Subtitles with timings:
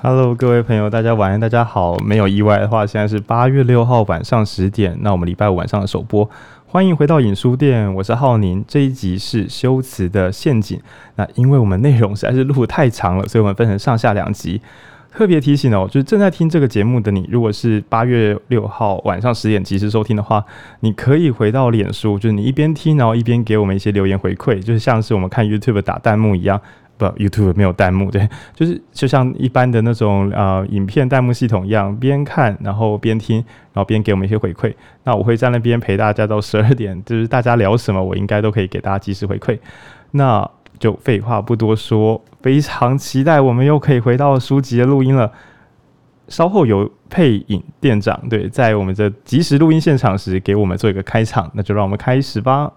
[0.00, 1.98] Hello，各位朋友，大家晚安，大家好。
[1.98, 4.96] 没有意外的话，现在是八月六号晚上十点。
[5.00, 6.30] 那我们礼拜五晚上的首播，
[6.66, 8.64] 欢迎回到影书店，我是浩宁。
[8.68, 10.80] 这一集是修辞的陷阱。
[11.16, 14.60] 那因为我们内容实在是录太长了，所以我们分成上下两集。
[15.10, 20.44] 特别提醒哦，就是正在听这个节目的你，如果是八月六号晚上十点及时收听的话，
[20.78, 26.60] 你可以回到脸书，就是你一边听，然后一边给我们一些留言回馈，就是像是我们看 YouTube 打弹幕一样。
[26.98, 33.36] 不，YouTube 没有弹幕， 对，就是就像一般的那种呃影片弹幕系统一样，边看然后边听，
[33.72, 34.74] 然后边给我们一些回馈。
[35.04, 39.58] 那我会在那边陪大家到十二点，就是大家聊什么，我应该都可以给大家及时回馈。
[40.10, 40.46] 那
[40.78, 45.32] 就废话不多说，非常期待我们又可以回到书籍的录音了。
[46.28, 52.70] 稍后有配影店长对，在我们的即时录音现场时给我们做一个开场，那就让我们开始吧。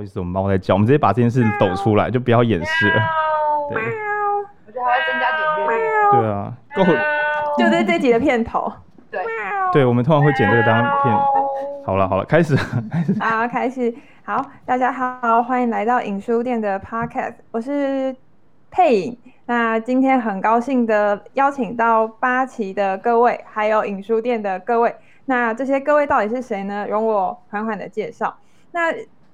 [0.00, 3.02] 好意思，我们猫在叫，我们直接把这件事抖出来，就不要掩饰了。
[3.68, 3.82] 对，
[4.66, 5.76] 我觉得还会增加点阅。
[6.10, 6.82] 对啊，够。
[7.58, 8.72] 就在这集的片头。
[9.10, 9.22] 对。
[9.74, 11.14] 对，我们通常会剪这个当片。
[11.84, 12.56] 好了好了，开始
[12.90, 13.14] 开始。
[13.20, 13.94] 好，开始。
[14.24, 18.16] 好，大家好，欢迎来到影书店的 Podcast，我是
[18.70, 19.18] 佩影。
[19.44, 24.96] 那今天很高兴的邀请到八旗的各位，还有影书店的各位。
[25.26, 26.86] 那这些各位到底是谁呢？
[26.88, 28.34] 容我缓缓的介绍。
[28.72, 28.90] 那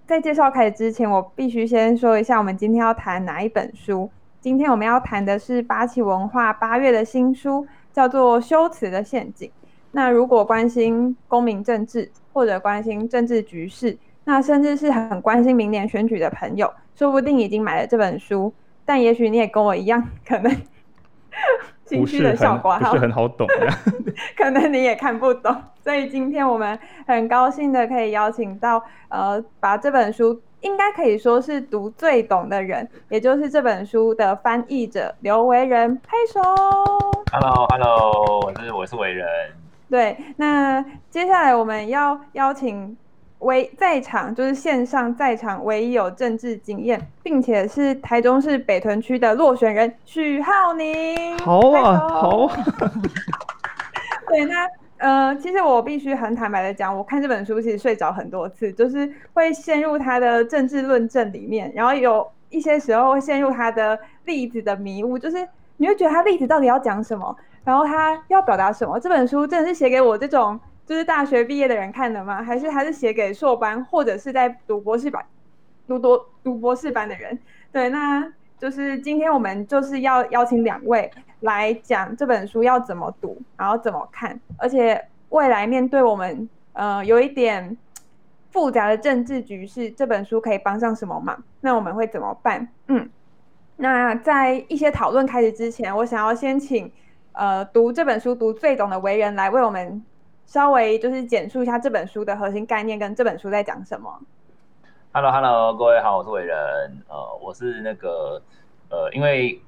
[0.07, 4.09] 在介绍开始之前，我必须先说一下，我们今天要谈哪一本书。
[4.41, 9.48] 今天我们要谈的是八旗文化八月的新书，叫做《修辞的陷阱》。
[9.91, 18.55] 那如果关心公民政治，或者关心政治局势，那甚至是很关心明年选举的朋友，说不定已经买了这本书。
[18.85, 20.57] 但也许你也跟我一样，可能。
[21.87, 23.47] 情绪的效果不是很好懂，
[24.37, 36.41] 可能你也看不懂，所以今天我们很高兴的可以邀请到，呃，把这本书应该可以说是读最懂的人，也就是这本书的翻译者刘为仁，拍手。
[37.33, 39.27] Hello，Hello，我是我是为仁。
[39.89, 42.97] 对，那接下来我们要邀请。
[43.46, 51.39] 唯在场就是线上在场唯一有政治经验，并且是台中市北屯区的落选人许浩宁。
[51.39, 52.51] 好啊，好。
[54.29, 54.68] 对，那
[54.98, 65.46] 呃，其实我必须很坦白的讲，我看这本书其实睡着很多次，就是会陷入他的政治论证里面，然后有一些时候会陷入他的例子的迷雾，就是
[65.77, 68.98] 你会觉得他例子到底要讲什么，然后他要表达什么。
[68.98, 70.58] 这本书真的是写给我这种。
[70.86, 72.41] 就是大学毕业的人看的吗？
[72.41, 75.20] 还是还是写给硕班或者是在读博士班、
[75.89, 77.36] 读多读博士班的人？
[77.73, 81.11] 对，那就是今天我们就是要邀请两位
[81.41, 87.77] 来讲这本书要怎么读，然后怎么看，而且未来面对我们呃有一点
[88.53, 91.42] 复杂的政治局势，这本书可以帮上什么忙？
[91.63, 92.68] 那我们会怎么办？
[92.86, 93.11] 嗯，
[93.77, 96.92] 那在一些讨论开始之前，我想要先请
[97.33, 100.01] 呃读这本书读最懂的为人来为我们。
[100.46, 104.20] 稍微就是简述一下这本书的核心概念跟这本书在讲什么。
[105.12, 106.57] Hello，Hello，各位好，我是伟人。
[107.08, 108.40] 呃，我是那个
[108.89, 109.61] 呃，因为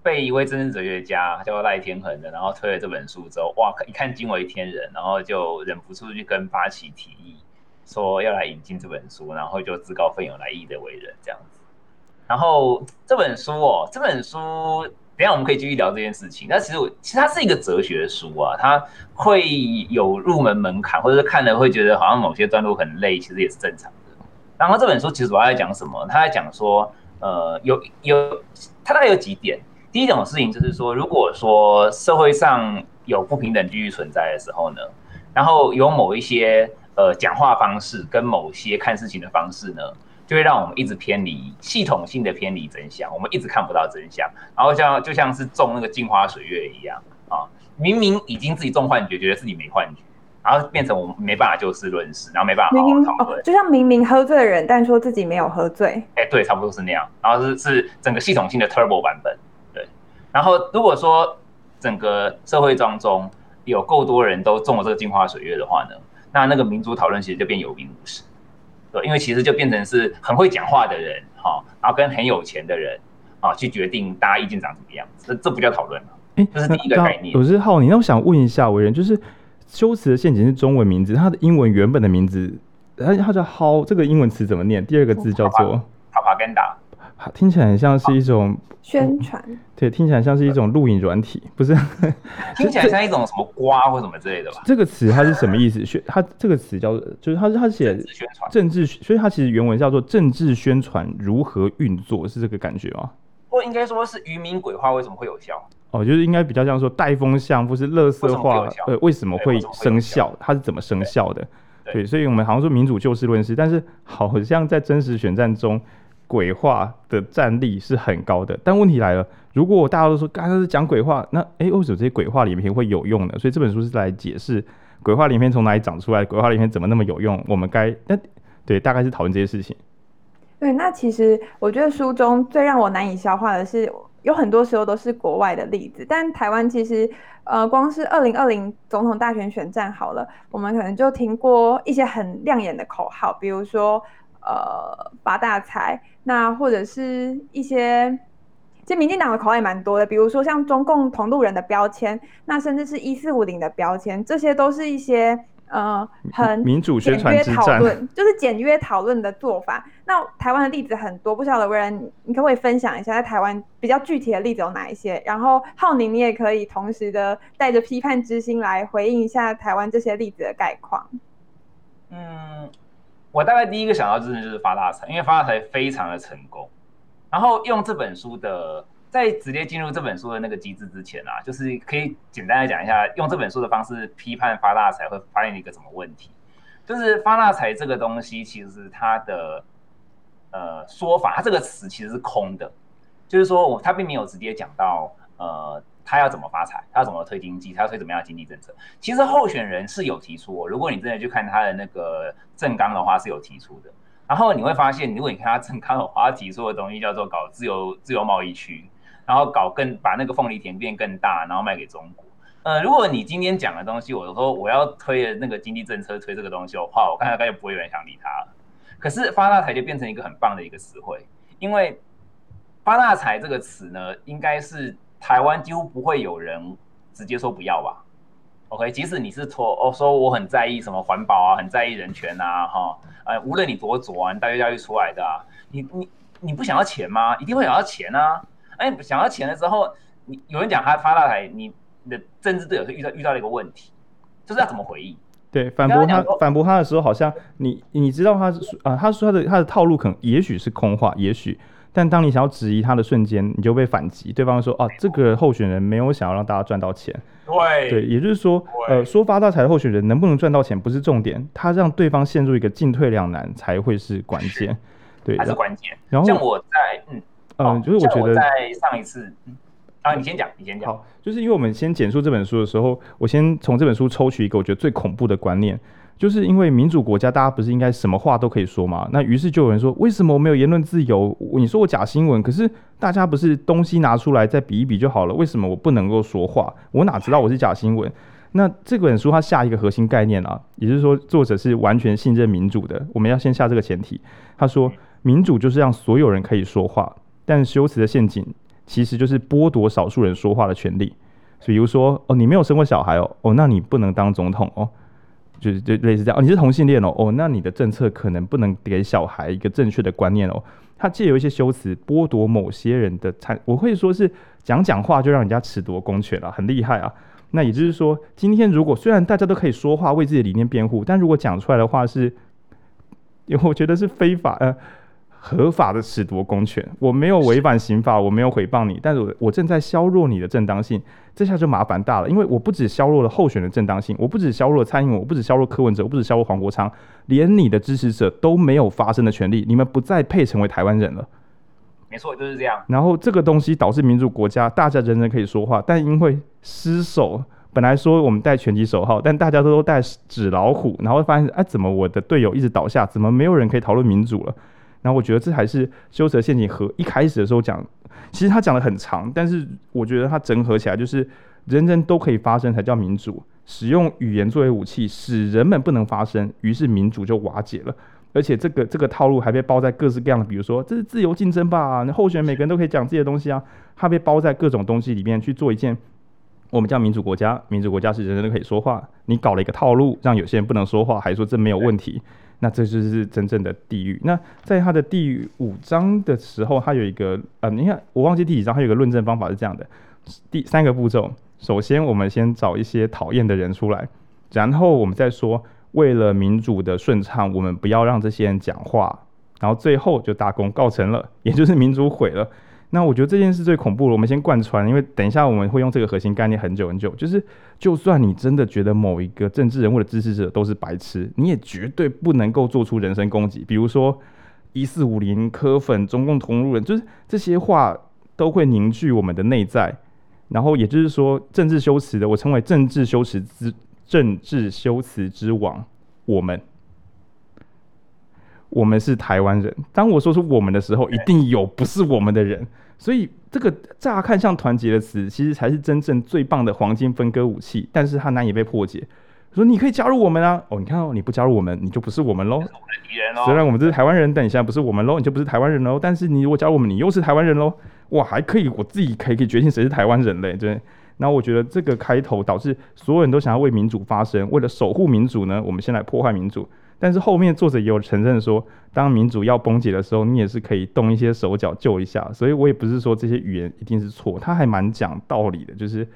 [0.00, 7.36] 被一位政治哲学家叫赖天恒的，然后推了这本书之后，哇，一看惊为天人，然后就忍不住去跟八旗提议
[7.84, 11.58] 说要来引进这本书，然后就自告奋勇来译的伟人这样子。
[12.28, 14.38] 然后这本书哦，这本书。
[15.16, 16.46] 等下我们可以继续聊这件事情。
[16.50, 18.82] 但其实我其实它是一个哲学书啊，它
[19.14, 19.46] 会
[19.90, 24.24] 有入门门槛，或者是看了会觉得好像某些段落很累，其实也是正常的。
[24.58, 26.06] 然后这本书其实主要在讲什么？
[26.08, 28.42] 他在讲说，呃，有有，
[28.84, 29.60] 他大概有几点。
[29.90, 34.80] 第一种事情就是说，如果说社会上有不平等继续存在的时候呢，
[35.34, 39.82] 然后有某一些呃讲话方式跟某些看事情的方式呢，
[40.32, 44.26] 就会让我们一直偏离系统性的偏离真相，我们一直看不到真相，
[44.56, 46.96] 然后像就像是中那个镜花水月一样
[47.28, 47.44] 啊，
[47.76, 50.00] 明明已经自己中幻觉，觉得自己没幻觉，
[50.42, 59.36] 然后变成我们没办法就事论事，然后没办法好好讨论，哦，就像明明喝醉的人，但说自己没有喝醉，哎，对，差不多是那样，然后是是整个系统性的 turbo 版本，
[59.74, 59.86] 对，
[60.32, 61.36] 然后如果说
[61.78, 63.30] 整个社会当中
[63.66, 65.96] 有够多人都中了这个镜花水月的话呢，
[66.32, 68.22] 那那个民主讨论其实就变有名无实。
[68.92, 72.98] 对，因为其实就变成是很会讲话的人，哈，然后跟很有钱的人，
[73.40, 77.34] 啊，去决定大家意见长什么样子，这这不叫讨论嘛，哎，这是第一个概念。
[77.36, 79.18] 我是浩宁，那我想问一下伟人，就是
[79.66, 82.54] 修辞的陷阱是中文名字，它的英文原本的名字，
[82.96, 84.84] 它它叫 how，这个英文词怎么念？
[84.84, 85.80] 第二个字叫做
[86.12, 86.74] propaganda，
[87.30, 89.42] 听起来很像是一种宣传，
[89.76, 91.74] 对，听起来像是一种录影软体，不是？
[92.56, 94.60] 听起来像一种什么瓜或什么之类的吧？
[94.64, 95.84] 这个词它是什么意思？
[95.84, 103.10] 宣，它这个词叫做，就是它是它写宣传政治，所以它其实原文叫做政治宣传如何运作，是这个感觉吗？
[103.48, 105.62] 或应该说是渔民鬼话为什么会有效？
[105.90, 110.34] 哦，就是应该比较像说带风向或是垃圾话，呃，为什么会生效？
[110.40, 111.46] 它是怎么生效的？
[111.84, 115.78] 对，对，所以我们好像说民主就事论事，但是好像在真实选战中，
[116.32, 118.58] 鬼话的战力是很高的。
[118.64, 123.34] 但问题来了，如果大家都说刚才是讲鬼话，那哎，为什么这些鬼话连篇会有用呢？
[123.38, 124.64] 所以这本书是来解释
[125.02, 127.44] 鬼话连篇从哪里长出来，鬼话连篇怎么那么有用？
[127.46, 128.18] 我们该那
[128.64, 129.76] 对，大概是讨论这些事情。
[130.58, 133.92] 对，那其实我觉得书中最让我难以消化的是，
[134.22, 137.10] 有很多时候都是国外的例子，但台湾其实。
[137.44, 144.00] 呃，光是二零二零总统大选选战好了，我们可能就听过一些很亮眼的口号，比如说
[144.44, 148.10] 呃发大财，那或者是一些，
[148.84, 155.44] 其实民进党的口号也蛮多的，比如说像中共同路人的标签，那甚至是一四五零的标签，这些都是一些。
[155.68, 157.80] 呃，很民主宣传之战，
[158.14, 159.82] 就是简约讨论的做法。
[160.04, 165.22] 那台湾的例子很多，不晓得唯仁，你可不可以分享一下在台湾比较具体的例子有哪一些？
[165.24, 171.08] 然后浩宁，你也可以同时的带着批判之心来回应一下台湾这些例子的概况。
[172.10, 172.68] 嗯，
[173.32, 176.70] 我大概第一个想到就是就是发大财，因为发大财非常的成功。
[177.28, 178.84] 然后用这本书的。
[179.12, 186.30] 在直接进入这本书的那个机制之前啊，就是可以简单的讲一下，用这本书的方式批判发大财会发现一个什么问题？
[186.86, 189.62] 就是发大财这个东西，其实它的
[190.50, 192.72] 呃说法，它这个词其实是空的，
[193.28, 198.74] 就是说我它并没有直接讲到呃他要怎么发财，他要怎么推经济，他要推怎么样的经济政策。
[199.00, 203.90] 其实候选人是有提出，如果你真的去看他的那个政纲的话，是有提出的。
[204.26, 208.88] 然后你会发现，如果你看他政纲的话，他提出的东西叫做搞自由自由贸易区。
[209.24, 212.24] 然后搞更把那个凤梨田变更大，然后卖给中国。
[212.64, 218.48] 呃，如果你今天讲的东西，我说我要推的那个经济政策，推这个东西的话，我看大概就不会有人想理他了。
[218.98, 221.24] 可是发大财就变成一个很棒的一个词汇，
[221.60, 222.00] 因为
[222.82, 226.76] 发大财这个词呢，应该是台湾几乎不会有人
[227.14, 228.02] 直接说不要吧
[228.70, 235.38] ？OK，即使你是说哦，说我很在意什么环保啊，很在意人权啊，哈，呃，无论你多左啊，你大学教育出来的啊，
[235.70, 236.08] 你你
[236.40, 237.36] 你不想要钱吗？
[237.36, 238.42] 一定会想要钱啊。
[238.78, 239.88] 哎，想要钱的时候，
[240.24, 241.72] 你有人讲他发大财，你
[242.10, 243.92] 的政治队友是遇到遇到了一个问题，
[244.44, 245.16] 就是要怎么回应？
[245.52, 251.60] 对，反驳他反驳他的时候，好像你你知道他是啊，他说他的他的套路可能也许是空话，也许，
[251.92, 254.32] 但当你想要质疑他的瞬间，你就被反击。
[254.32, 257.14] 对方说啊，这个候选人没有想要让大家赚到钱。
[257.46, 264.76] 对对，也就是说，呃，说发大财的候选人能不能赚到钱不是重点，他让对方陷入一个进退两难才会是关键。
[265.22, 265.90] 对，还是关键。
[266.08, 267.22] 然后像我在嗯。
[267.58, 269.30] 嗯，就是我觉得在上一次，
[270.00, 270.90] 啊，你先讲，你先讲。
[270.90, 275.78] 好，就是因为我们先简述这本书的时候，我先从这本书抽取一个我觉得最恐怖的观念，
[276.22, 279.08] 就是因为民主国家大家不是应该什么话都可以说吗？
[279.10, 281.36] 那于是就有人说，为什么我没有言论自由？
[281.54, 285.34] 你说我假新闻，可是大家不是东西拿出来再比一比就好了？
[285.34, 286.72] 为什么我不能够说话？
[286.92, 288.08] 我哪知道我是假新闻？
[288.52, 293.04] 那这本书它下一个核心概念啊，也就是说作者是完全信任民主的。
[293.12, 294.20] 我们要先下这个前提，
[294.56, 294.92] 他说
[295.22, 297.12] 民主就是让所有人可以说话。
[297.44, 298.46] 但修辞的陷阱
[298.86, 301.12] 其实就是剥夺少数人说话的权利，
[301.66, 304.88] 比如说哦，你没有生过小孩哦，哦，那你不能当总统哦，
[305.62, 310.60] 就是就类似这样哦，你是同性恋哦，哦，那你的政策可能不能给小孩一个正确的观念哦。
[310.98, 314.28] 他借由一些修辞剥夺某些人的参，我会说是
[314.64, 317.12] 讲讲话就让人家褫夺公权了，很厉害啊。
[317.52, 322.24] 那也就是说，今天如果虽然大家都可以说话为自己的理念辩护，但如果讲出来的话是，
[323.46, 324.74] 因 为我觉得是非法呃。
[325.44, 331.02] 合法的褫夺公权，我没有违反刑法，我没有诽谤你，但是我我正在削弱你的正当性，
[331.34, 336.88] 这下就麻烦大了，因为我不止削弱了候选的正当性，我不止削弱了蔡英文，我不止削弱柯文哲，我不止削弱黄国昌，
[337.26, 341.26] 连你的支持者都没有发声的权利，你们不再配成为台湾人了。
[342.08, 342.80] 没错，就是这样。
[342.86, 354.54] 然后这个东西导致民主国家大家人人可以说话，但因为失守，本来说我们带拳击手套，但大家都都戴纸老虎，然后发现哎，怎么我的队友一直倒下，怎么没有人可以讨论民主了？
[355.02, 357.84] 然后我觉得这还是修辞陷阱和一开始的时候讲，
[358.30, 361.28] 其实他讲的很长，但是我觉得他整合起来就是
[361.66, 367.94] 人人都可以发声才叫民主，使用语言作为武器使人们不能发声，于是民主就瓦解了。
[368.34, 373.62] 而且这个这个套路还被包在各式各样的，比如说这是自由竞争吧，那候选每个人都可以讲这些东西啊，
[373.94, 375.94] 他被包在各种东西里面去做一件
[376.70, 382.22] 我们叫民主国家，民主国家是人人都可以说话，你搞了一个套路让有些人不能说话，还说这没有问题。
[382.64, 384.20] 那这就是真正的地狱。
[384.22, 389.84] 那在他的第五章的时候，他有一个呃，你看我忘记第几章，他有一个论证方法是这样的：
[390.48, 394.08] 第三个步骤，首先我们先找一些讨厌的人出来，
[394.52, 399.26] 然后我们再说，为了民主的顺畅，我们不要让这些人讲话，
[399.58, 402.48] 然后最后就大功告成了，也就是民主毁了。
[402.94, 404.12] 那我觉得这件事最恐怖了。
[404.12, 407.08] 我们先贯穿，因为等一下我们会用这个核心概念很久很久。
[407.16, 407.42] 就是，
[407.78, 413.64] 就算你真的觉得某一个政治人物的支持者都是白痴，你也绝对不能够做出人身攻击。
[413.66, 414.20] 比如说
[414.74, 417.96] 一四五零科粉、中共同路人，就是这些话
[418.36, 419.96] 都会凝聚我们的内在。
[420.48, 423.72] 然后也就是说，政治修辞的，我称为政治修辞之
[424.04, 425.82] 政治修辞之王，
[426.26, 426.60] 我们。
[428.72, 429.74] 我们是台湾人。
[429.92, 432.66] 当我说出“我们”的时候，一定有不是我们的人。
[432.98, 437.88] 所以，这个乍看像团结的词，其实才是真正最棒的黄金分割武器。
[437.92, 439.06] 但是它难以被破解。
[439.52, 440.62] 说你可以加入我们啊！
[440.70, 442.62] 哦，你看哦，你不加入我们，你就不是我们喽。
[443.44, 445.98] 虽然我们这是台湾人，但你现在不是我们喽，你就不是台湾人喽。
[446.00, 447.70] 但是你如果加入我们，你又是台湾人喽。
[448.10, 450.54] 哇，还可以，我自己可以可以决定谁是台湾人嘞。
[450.54, 450.80] 对。
[451.18, 456.66] 那我觉得这个开头导致所有人都想要为民主发声，为了守护民主呢，我们先来破坏民主。
[457.02, 462.30] 但是后面作者也有承认说，当民主要崩解的时候，你也是可以动一些手脚救一下。
[462.32, 465.74] 所以我也不是说这些语言一定是错，他还蛮讲道理的。
[465.74, 466.06] 就是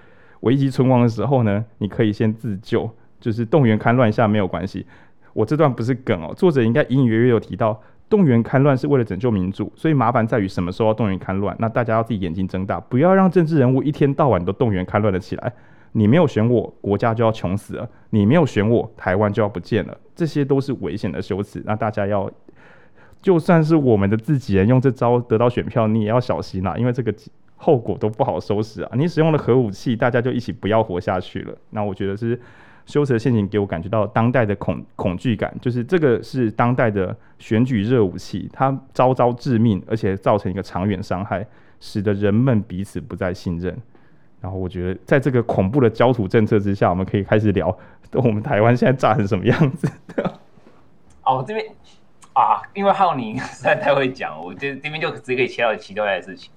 [0.43, 2.89] 危急存亡的时候呢，你可以先自救，
[3.19, 4.87] 就是动员戡乱一下没有关系。
[5.33, 11.57] 我这段不是梗哦，作者应该隐隐约约有提到，动员戡乱是为了拯救民主，所以麻烦在于什么时候要动员戡乱。
[11.59, 15.53] 那大家要自己眼睛睁大，不要让政治人物一天到晚都动员戡乱了起来。
[15.91, 19.97] 你没有选我，国家就要穷死了；你没有选我，台湾就要不见了。
[20.17, 22.29] 这些都是危险的修辞，那大家要，
[23.23, 27.15] 就算是我们的自己人用这招得到选票，你也要小心啦，因为这个
[27.57, 28.91] 后果都不好收拾啊！
[28.95, 31.55] 你使用了核武器，大家就一起不要活下去了。
[31.71, 32.39] 那我觉得是
[32.87, 41.47] 修辞的陷阱，给我感觉到当代的恐恐惧感，就是这个是当代的选举热武器，它招招致命，而且造成一个长远伤害，
[41.81, 43.77] 使得人们彼此不再信任。
[44.47, 47.77] 然后我觉得，在这个恐怖的焦土政策之下，我们可以开始聊
[48.13, 49.91] 我们台湾现在炸成什么样子。
[51.27, 51.67] 哦，这边
[52.33, 56.53] 啊，因为浩宁 实在太会讲，我这这边就直接可以切到其他的事情。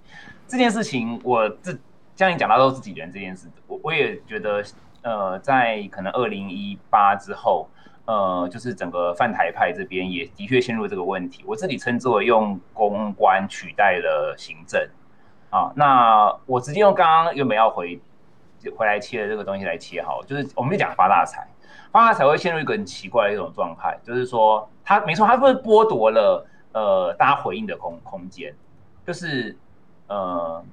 [0.47, 1.75] 这件事情，我这
[2.15, 4.63] 像你讲到都是自己人这件事，我我也觉得，
[5.01, 7.67] 呃，在可能二零一八之后，
[8.05, 11.43] 呃，就是整个泛台派这边也的确陷入这个问题。
[11.47, 14.79] 我自己称之为用公关取代了行政。
[15.49, 17.99] 啊，那我直接用刚刚原本要回
[18.77, 21.47] 回来切的这个东西来切好，就是我们就讲发大财，
[21.91, 28.53] 发大财会陷入一个很奇怪的一种状态，就是说他没错，他会剥夺了呃大家回应的空空间，
[29.07, 29.57] 就是
[30.07, 30.63] 呃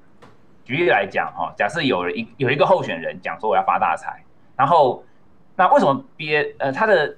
[0.63, 4.21] 举例来讲哈，假设有一有一个候选人讲说我要发大财，
[4.55, 5.03] 然后
[5.55, 7.15] 那为什么别呃他的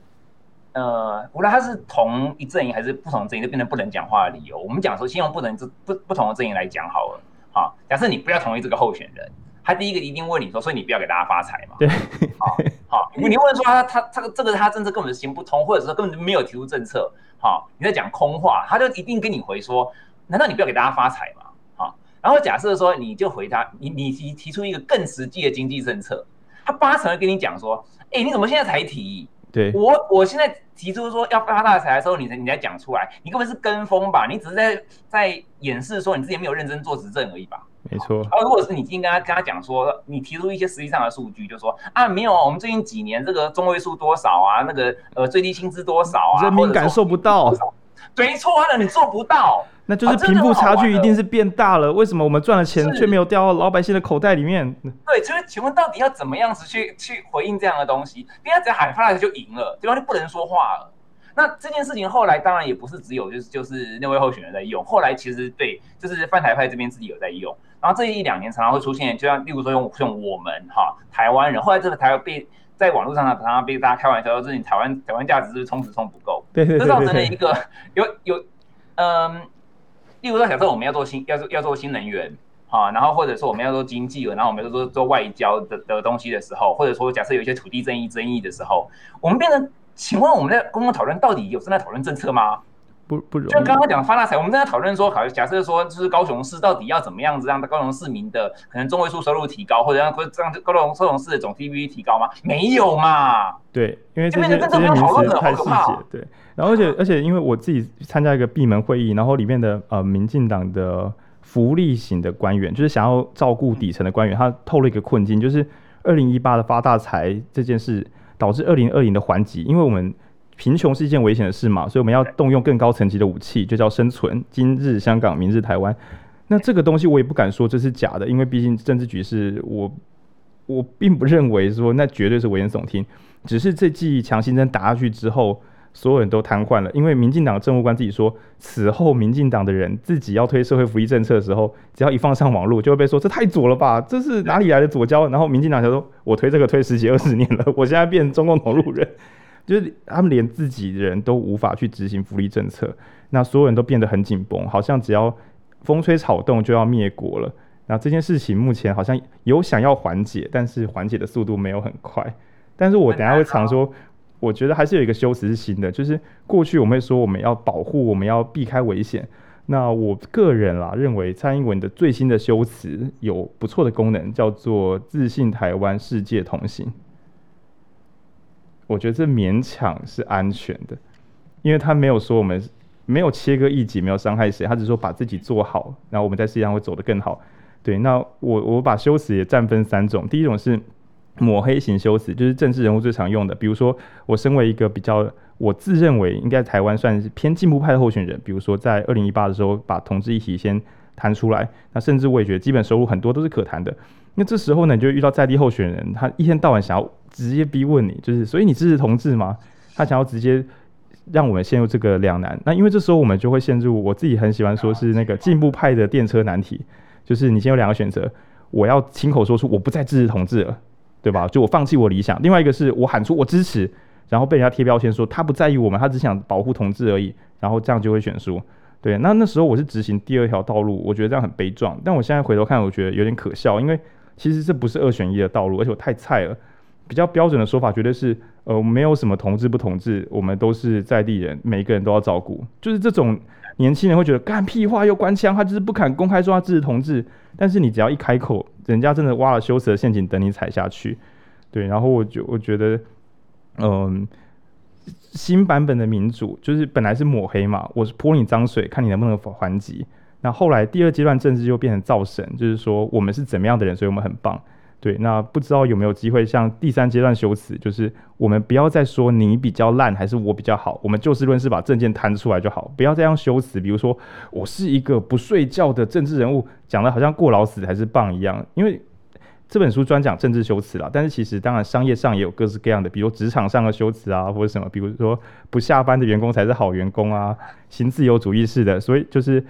[0.73, 7.21] 呃无论他是同一阵营还是不同阵营，就变成不能讲话的理由，我们讲说先用不能不不不同的阵营来讲好了。
[7.59, 9.29] 好，假设你不要同意这个候选人，
[9.65, 11.75] 他第一个一定问你说，所以你不要给大家发财嘛？
[11.77, 11.89] 对，
[12.37, 12.55] 好，
[12.87, 19.91] 好，你问说他他这个这个他政策根本行不通，或者说根本就没有提出政策，好，你在讲空话，他就一定跟你回说，
[20.27, 21.47] 难道你不要给大家发财吗？
[21.75, 26.25] 好，然后假设说你就回他，你你提提出一个更实际的经济政策，
[26.65, 29.27] 他八成会跟你讲说，哎，你怎么现在才提？
[29.51, 34.27] 对，我我现在提出说要发大财的时候，你才你才讲出来，你根本是跟风吧？
[34.29, 37.61] 你只是在在掩饰说你自己没有认真做执政而已吧？
[37.89, 38.21] 没错。
[38.31, 47.53] 啊如果是你今天跟他跟他讲说，你提出一些实际上的数据，就说啊没有，我们最近几年这个中位数多少啊，那个呃最低薪资多少啊，人民感受不到。
[48.15, 49.65] 没错，那你做不到。
[49.89, 54.71] 那就是贫富差距一定是变大了，为什么我们赚了钱却没有掉到老百姓的口袋里面？
[55.03, 58.19] 对，就是请问到底要怎么样子去去回应这样的东西？
[58.19, 59.99] 因为只要喊发大财就赢了，对方？
[59.99, 60.93] 就不能说话了。
[61.35, 67.57] 那这件事情后来当然也不是只有就是就是那位候选人在用，后来其实对，就是泛台派这边自己有在用。
[67.81, 76.45] 然后这一两年常常会出现，就像例如说用用我们哈台湾人，后来这个台湾被在网络上常常被大家开玩笑说，就是你台湾台湾价值是不是充值充不够？
[76.53, 77.57] 对对对，对，这造成了一个
[77.95, 78.45] 有有
[78.93, 79.41] 嗯。
[80.21, 82.35] 例如说，假设我们要做新，要做要做新能源，
[82.69, 88.89] 啊，然后或者说我们要做经济了，然后我们要做做外交的的东西的时候，或者说假设有一些土地争议争议的时候，
[89.21, 92.59] 我们变成，请问我们在公共讨论到底有正在讨论政策吗？
[93.07, 93.51] 不不容易。
[93.51, 102.29] 就刚刚讲发大财，我们正在讨论说，好，假设说就是高雄市到底要怎么样子让高雄市民的可能中位数收入提高，或者让让高雄高雄市的总 GDP 提高吗？
[102.43, 103.55] 没有嘛。
[103.71, 106.27] 对，因为这些这些名词太细节，对。
[106.59, 111.09] 然后而且而且，因为我自己参加一个闭门会议，然后里面的呃民进党的
[111.41, 115.65] 福利型的官员，就是想要照顾底层的官员，他透露一个困境，就是
[116.03, 118.05] 二零一八的发大财这件事
[118.37, 120.13] 导致二零二零的缓急，因为我们
[120.57, 124.43] 贫穷是一件危险的事嘛，所以我们要动用更高层级的武器，就叫生存。
[124.51, 125.95] 今日香港，明日台湾。
[126.49, 129.89] 那这个东西我也不敢说这是假的，因为毕竟政治局势，我
[130.65, 133.05] 我并不认为说那绝对是危言耸听。
[133.45, 135.61] 只是这剂强心针打下去之后，
[135.93, 136.91] 所有人都瘫痪了。
[136.91, 143.99] 因为民进党的政务官自己说，此后民进党的人自己要推社会福利政策的时候，只要一放上网络，就会被说这太左了吧？
[144.01, 145.27] 这是哪里来的左胶？
[145.29, 149.07] 然后民进党就说，我推这个推十几二十 年了，我现在变中共同路人，
[149.65, 152.95] 就是他们连自己的人都无法去执行福利政策，
[153.31, 155.35] 那所有人都变得很紧绷，好像只要
[155.81, 157.51] 风吹草动就要灭国了。
[157.87, 162.23] 那这件事情目前好像有想要缓解，但是缓解的速度没有很快。
[162.75, 163.91] 但是我等下会常说，
[164.39, 169.27] 我觉得还是有一个修辞是新的，就是过去我们会说我们要保护，我们要避开危险。
[169.65, 176.91] 那我个人啦认为蔡英文的最新的修辞有不错的功能，叫做自信台湾，世界同行。
[178.87, 180.97] 我觉得这勉强是安全的，
[181.61, 182.63] 因为他没有说我们
[183.05, 187.41] 没有切割异己，没有伤害谁，他只是说把自己做好，然后我们在世界上会走得更好。
[187.83, 190.79] 对，那我我把修辞也占分三种，第一种是。
[191.39, 200.81] 抹黑型修辞就是政治人物最常用的，比如说我身为一个比较，我自认为应该台湾算是偏进步派的候选人，比如说在二零一八的时候把同志议题先
[201.15, 203.93] 谈出来，那甚至我也觉得基本收入很多都是可谈的。
[204.35, 209.57] 那这时候呢，你就遇到在地候选人，他一天到晚想要直接逼问你，就是所以你支持同志吗？
[209.95, 210.63] 他想要直接
[211.31, 212.57] 让我们陷入这个两难。
[212.63, 216.79] 那因为这时候我们就会陷入我自己很喜欢说是那个进步派的电车难题，
[217.25, 218.31] 就是你先有两个选择，
[218.71, 220.77] 我要亲口说出我不再支持同志了。
[221.21, 221.47] 对吧？
[221.47, 223.89] 就我放弃我理想，另外一个是我喊出我支持，
[224.29, 228.61] 然后被人家贴标签说他不在意我们，他只想保护同志而已，然后这样就会选输。
[229.01, 231.99] 对，那那时候我是执行第二条道路，我觉得这样很悲壮。
[232.03, 233.99] 但我现在回头看，我觉得有点可笑，因为
[234.35, 236.55] 其实这不是二选一的道路，而且我太菜了。
[237.07, 242.63] 比较标准的说法绝对是，呃，没有什么同志不同志，我们都是在地人，每一个人都要照顾。
[242.79, 243.35] 就是这种
[243.77, 247.25] 年轻人会觉得干屁话又官腔，他就是不敢公开说他支持同志，
[247.57, 251.17] 但是你只要一开口，人家真的挖了羞耻的陷阱等你踩下去。
[251.71, 252.99] 对，然后我就我觉得，
[253.77, 254.27] 嗯、
[255.31, 260.05] 新版本的民主就是本来是抹黑嘛，我是泼你脏水，看你能不能还击。
[260.41, 264.59] 那后来第二阶段政治就变成造神，就是说我们是怎么样的人，所以我们很棒。
[265.01, 274.17] 对，那不知道有没有机会像第三阶段修辞，就是我们不要再说你比较烂还是我比较好，我们就事论事把政见摊出来就好，不要再用修辞，比如说
[274.51, 278.65] 我是一个不睡觉的政治人物，讲的好像过劳死还是棒一样。
[278.73, 279.01] 因为
[279.69, 287.55] 这本书专讲政治修辞啦，但是其实当然商业上也有各式各样的，比如职场上的修辞啊，或者什么，比如说不下班的员工才是好员工啊，
[287.87, 289.63] 行自由主义式的，所以就是。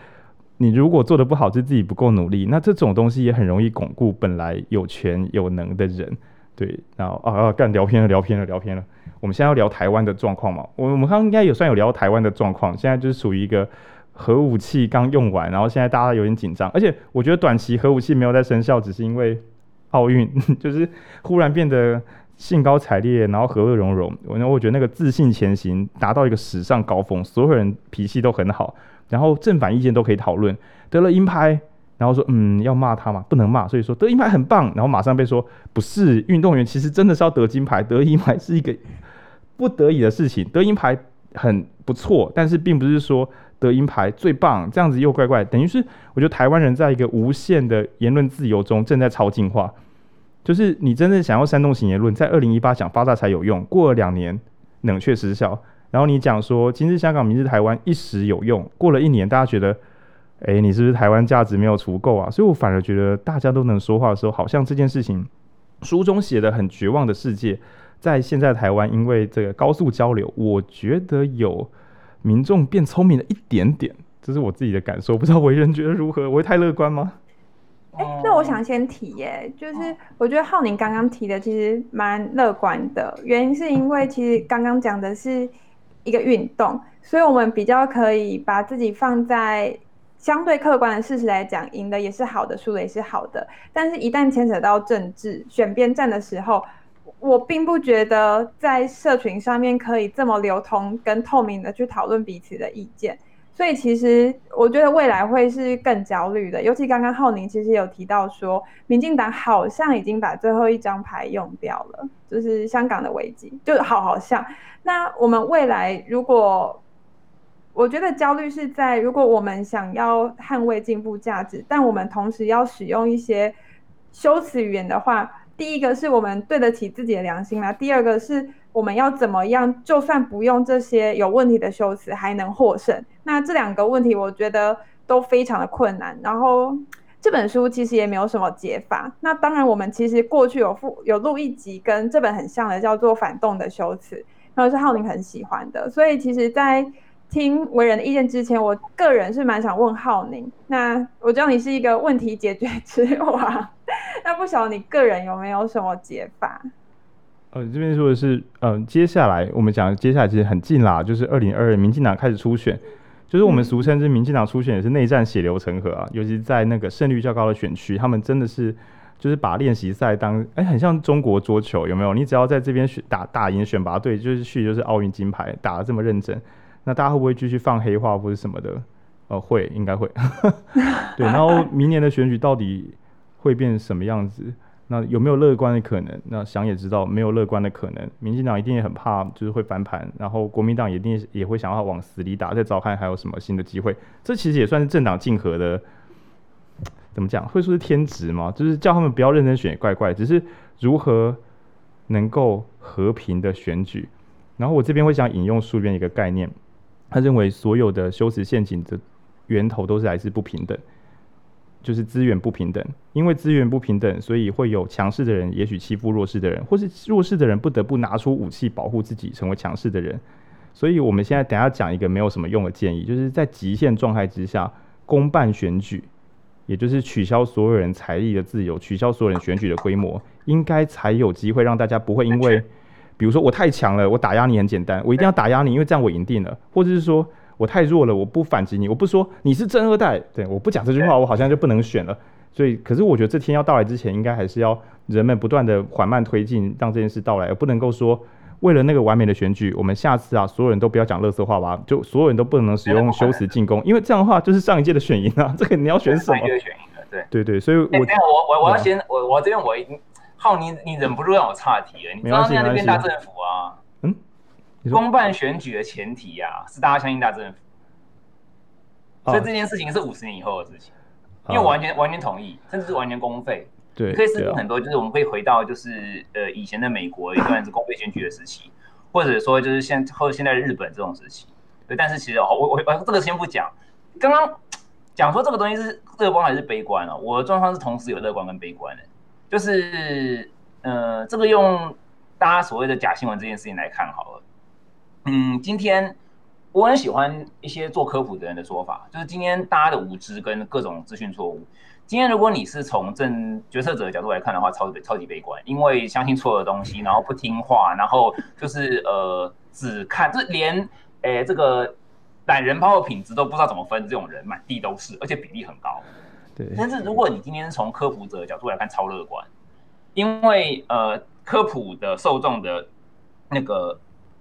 [0.62, 6.18] 你如果做的不好，是自己不够努力，那这种东西也很容易巩固本来有权有能的人，
[6.54, 8.84] 对，然后啊啊，干聊偏了，聊偏了，聊偏了。
[9.22, 10.66] 我们现在要聊台湾的状况嘛？
[10.76, 13.68] 我我们刚刚应该也算有聊台湾的状况，现在就是属于一个
[14.12, 19.42] 核武器刚用完，然后现在大家有点紧张，而且我觉得短期核武器没有在生效，只是因为
[19.92, 20.88] 奥运 就是
[21.22, 22.02] 忽然变得
[22.36, 24.14] 兴高采烈，然后和乐融融。
[24.26, 28.76] 我我觉得那个自信前行达到一个史上高峰，所有人脾气都很好。
[29.10, 30.56] 然后正反意见都可以讨论，
[30.90, 31.60] 得了银牌，
[31.98, 38.74] 然后说嗯要骂他嘛，不能骂，所以说得银牌很棒，然后马上被说不是运动员，其实真的是要得金牌，得银牌是一个
[39.58, 40.98] 不得已的事情，得银牌
[41.34, 43.28] 很不错，但是并不是说
[43.60, 49.74] 得银牌最棒，这样子又怪怪，等于是我觉得台湾人在一个无限的言论自由中正在超进化，
[50.44, 54.40] 就是你真正想要煽动型言论，在二零一八讲发大财有用，过了两年
[54.82, 55.60] 冷却失效。
[55.92, 58.70] 然后你讲说今日香港，明日台湾，一时有用。
[58.78, 59.76] 过了一年，大家觉得，
[60.46, 62.30] 哎，你是不是台湾价值没有除够啊？
[62.30, 65.26] 所以我反而觉得大家都能说话的时候，好像这件事情，
[65.82, 67.60] 书中写的很绝望的世界，
[68.00, 71.68] 在现在台湾，因为这个高速交流，我觉得有
[72.22, 75.18] 民众变聪明了一点点，这是我自己的感受。
[75.18, 76.30] 不知道为人觉得如何？
[76.30, 77.14] 我会太乐观吗？
[77.94, 85.50] 哎，那我想先提耶，就是我觉得浩宁刚刚提的其实蛮乐观的，原因是因为其实刚刚讲的是。
[86.10, 89.78] 一个运动，所以我们比较可以把自己放在
[90.18, 93.48] 相对客观的事实来讲，赢的也是好的，输的也是好的。
[93.72, 96.62] 但是，一旦牵扯到政治选边站的时候，
[97.20, 103.18] 我并不觉得在社群上面可以这么流通跟透明的去讨论彼此的意见。
[103.60, 106.64] 所以，其实我觉得未来会是更焦虑的。
[106.64, 114.46] 尤其刚刚浩宁其实有提到说，民进党好像已经把最后一张牌用掉了，就是香港的危机，就好好像。
[114.84, 116.82] 那我们未来如果，
[117.74, 123.54] 我觉得焦虑是在，如果我们想要捍卫进步价值，但我们同时要使用一些
[124.14, 133.04] 修辞语言的话，第一个是我们对得起自己的良心啦，第二个是我们要怎么样，就算不用这些有问题的修辞，还能获胜？
[133.24, 134.78] 那这两个问题，我觉得
[135.08, 136.18] 都非常的困难。
[136.24, 136.78] 然后
[137.20, 139.12] 这本书其实也没有什么解法。
[139.20, 144.16] 那当然，我们其实过去有附有录一集跟这本很像的，叫做《反动的修辞》，
[144.56, 145.90] 然后是浩宁很喜欢的。
[145.90, 146.86] 所以其实，在
[147.30, 150.52] 听唯仁的意见之前，我个人是蛮想问浩宁。
[150.68, 153.68] 那我知道你是一个问题解决之王，
[154.24, 156.62] 那不晓得你个人有没有什么解法？
[157.52, 162.80] 呃，这边说的是，嗯、呃，接下来我们讲，接下来其实很近啦，就是二零二二民进党开始初选，
[163.28, 168.76] 就是我们俗称之民进党初选也是内战血流成河啊，嗯、尤其在那个胜率较高的选区，他们真的是
[169.18, 172.14] 就是把练习赛当，哎，很像中国桌球，有没有？
[172.14, 176.40] 你只要在这边选打打赢选拔队，就是去就是奥运金牌，打的这么认真，
[176.84, 178.80] 那大家会不会继续放黑话或者什么的？
[179.28, 180.10] 呃，会，应该会。
[181.18, 182.94] 对，然后明年的选举到底
[183.38, 184.44] 会变什么样子？
[184.92, 186.20] 那有没有乐观的可能？
[186.26, 188.10] 那想也知道没有乐观的可能。
[188.18, 193.96] 民进党一定也很怕，就是会翻盘，然后国民党一定也会想要往死里打，再找看还有什么新的机会。
[194.24, 195.80] 这其实也算是政党竞合的，
[197.14, 197.48] 怎么讲？
[197.48, 198.52] 会说是天职吗？
[198.56, 200.12] 就是叫他们不要认真选也怪怪。
[200.12, 200.44] 只是
[200.80, 201.38] 如何
[202.08, 204.10] 能够和平的选举？
[204.58, 206.50] 然后我这边会想引用书边一个概念，
[207.12, 209.00] 他认为所有的修辞陷阱的
[209.46, 210.76] 源头都是来自不平等。
[211.82, 220.20] 就是资源不平等，因为资源不平等，所以会有强势的人也许欺负弱势的人，或是弱势的人不得不拿出武器保护自己，成为强势的人。
[220.74, 224.72] 所以我们现在等下讲一个没有什么用的建议，就是在极限状态之下
[225.06, 226.04] 公办选举，
[226.66, 232.62] 也就是取消所有人财力的自由，取消所有人选举的规模，应该才有机会让大家不会因为，
[233.16, 237.26] 比如说我太强了，我打压你很简单，我一定要打压你，因为这样我赢定了，或者是说。
[237.60, 242.18] 我太弱了，我不反击你，我不说你是正二代，对，我不讲这句话，我好像就不能选了。
[242.54, 248.18] 所以，可是我觉得这天要到来之前，应该还是要人们不断的缓慢推进，让这件事到来，而不能够说
[248.62, 256.40] 为了那个完美的选举，我们下次啊，所有人都不要讲垃圾话吧，就所有人都不能使用修辞进攻，因为这样的话就是上一届的选赢啊，这个你要选什么？
[256.40, 256.56] 选赢
[256.96, 260.00] 了，对对对，所以我，我、欸、我我我要先，嗯、我我这边我已经
[260.38, 263.79] 浩你你忍不住让我岔题了，你知道现在那边大政府啊，嗯，
[264.90, 267.58] 公办选举的前提呀、啊、是大家相信大政府。
[269.26, 270.94] 所以这件事情是五十年以后的事情，
[271.50, 273.68] 因为我完全完全同意，甚至是完全公费。
[273.94, 278.72] 对，可以实行很多，就是我们可以回到就是呃以前的美国一段是公费选举的时期，
[279.12, 281.48] 或者说就是现或者现在的日本这种时期。
[281.86, 283.70] 对，但是其实我我我这个先不讲，
[284.20, 284.58] 刚刚
[285.14, 287.16] 讲说这个东西是乐观还是悲观啊？
[287.16, 289.04] 我的状况是同时有乐观跟悲观的，
[289.50, 290.50] 就是
[290.82, 291.94] 呃这个用
[292.38, 294.42] 大家所谓的假新闻这件事情来看好了，
[295.26, 296.16] 嗯，今天。
[296.72, 301.60] 我很喜欢一些做科普的人的说法，就是今天大家的无知跟各种资讯错误。
[302.06, 310.78] 今天如果你是从政决策者的角度来看的话，超级超级悲观，因为相信错的东西，然后不听话，然后就是呃只看，就连
[311.24, 311.92] 诶、欸、这个
[312.46, 316.04] 懒人包的品质都不知道怎么分，这种人满地都是，而且比例很高。
[316.56, 316.68] 对。
[316.78, 319.44] 但是如果你今天从科普者的角度来看，超乐观，
[320.14, 322.88] 因为呃科普的受众的
[323.50, 324.00] 那个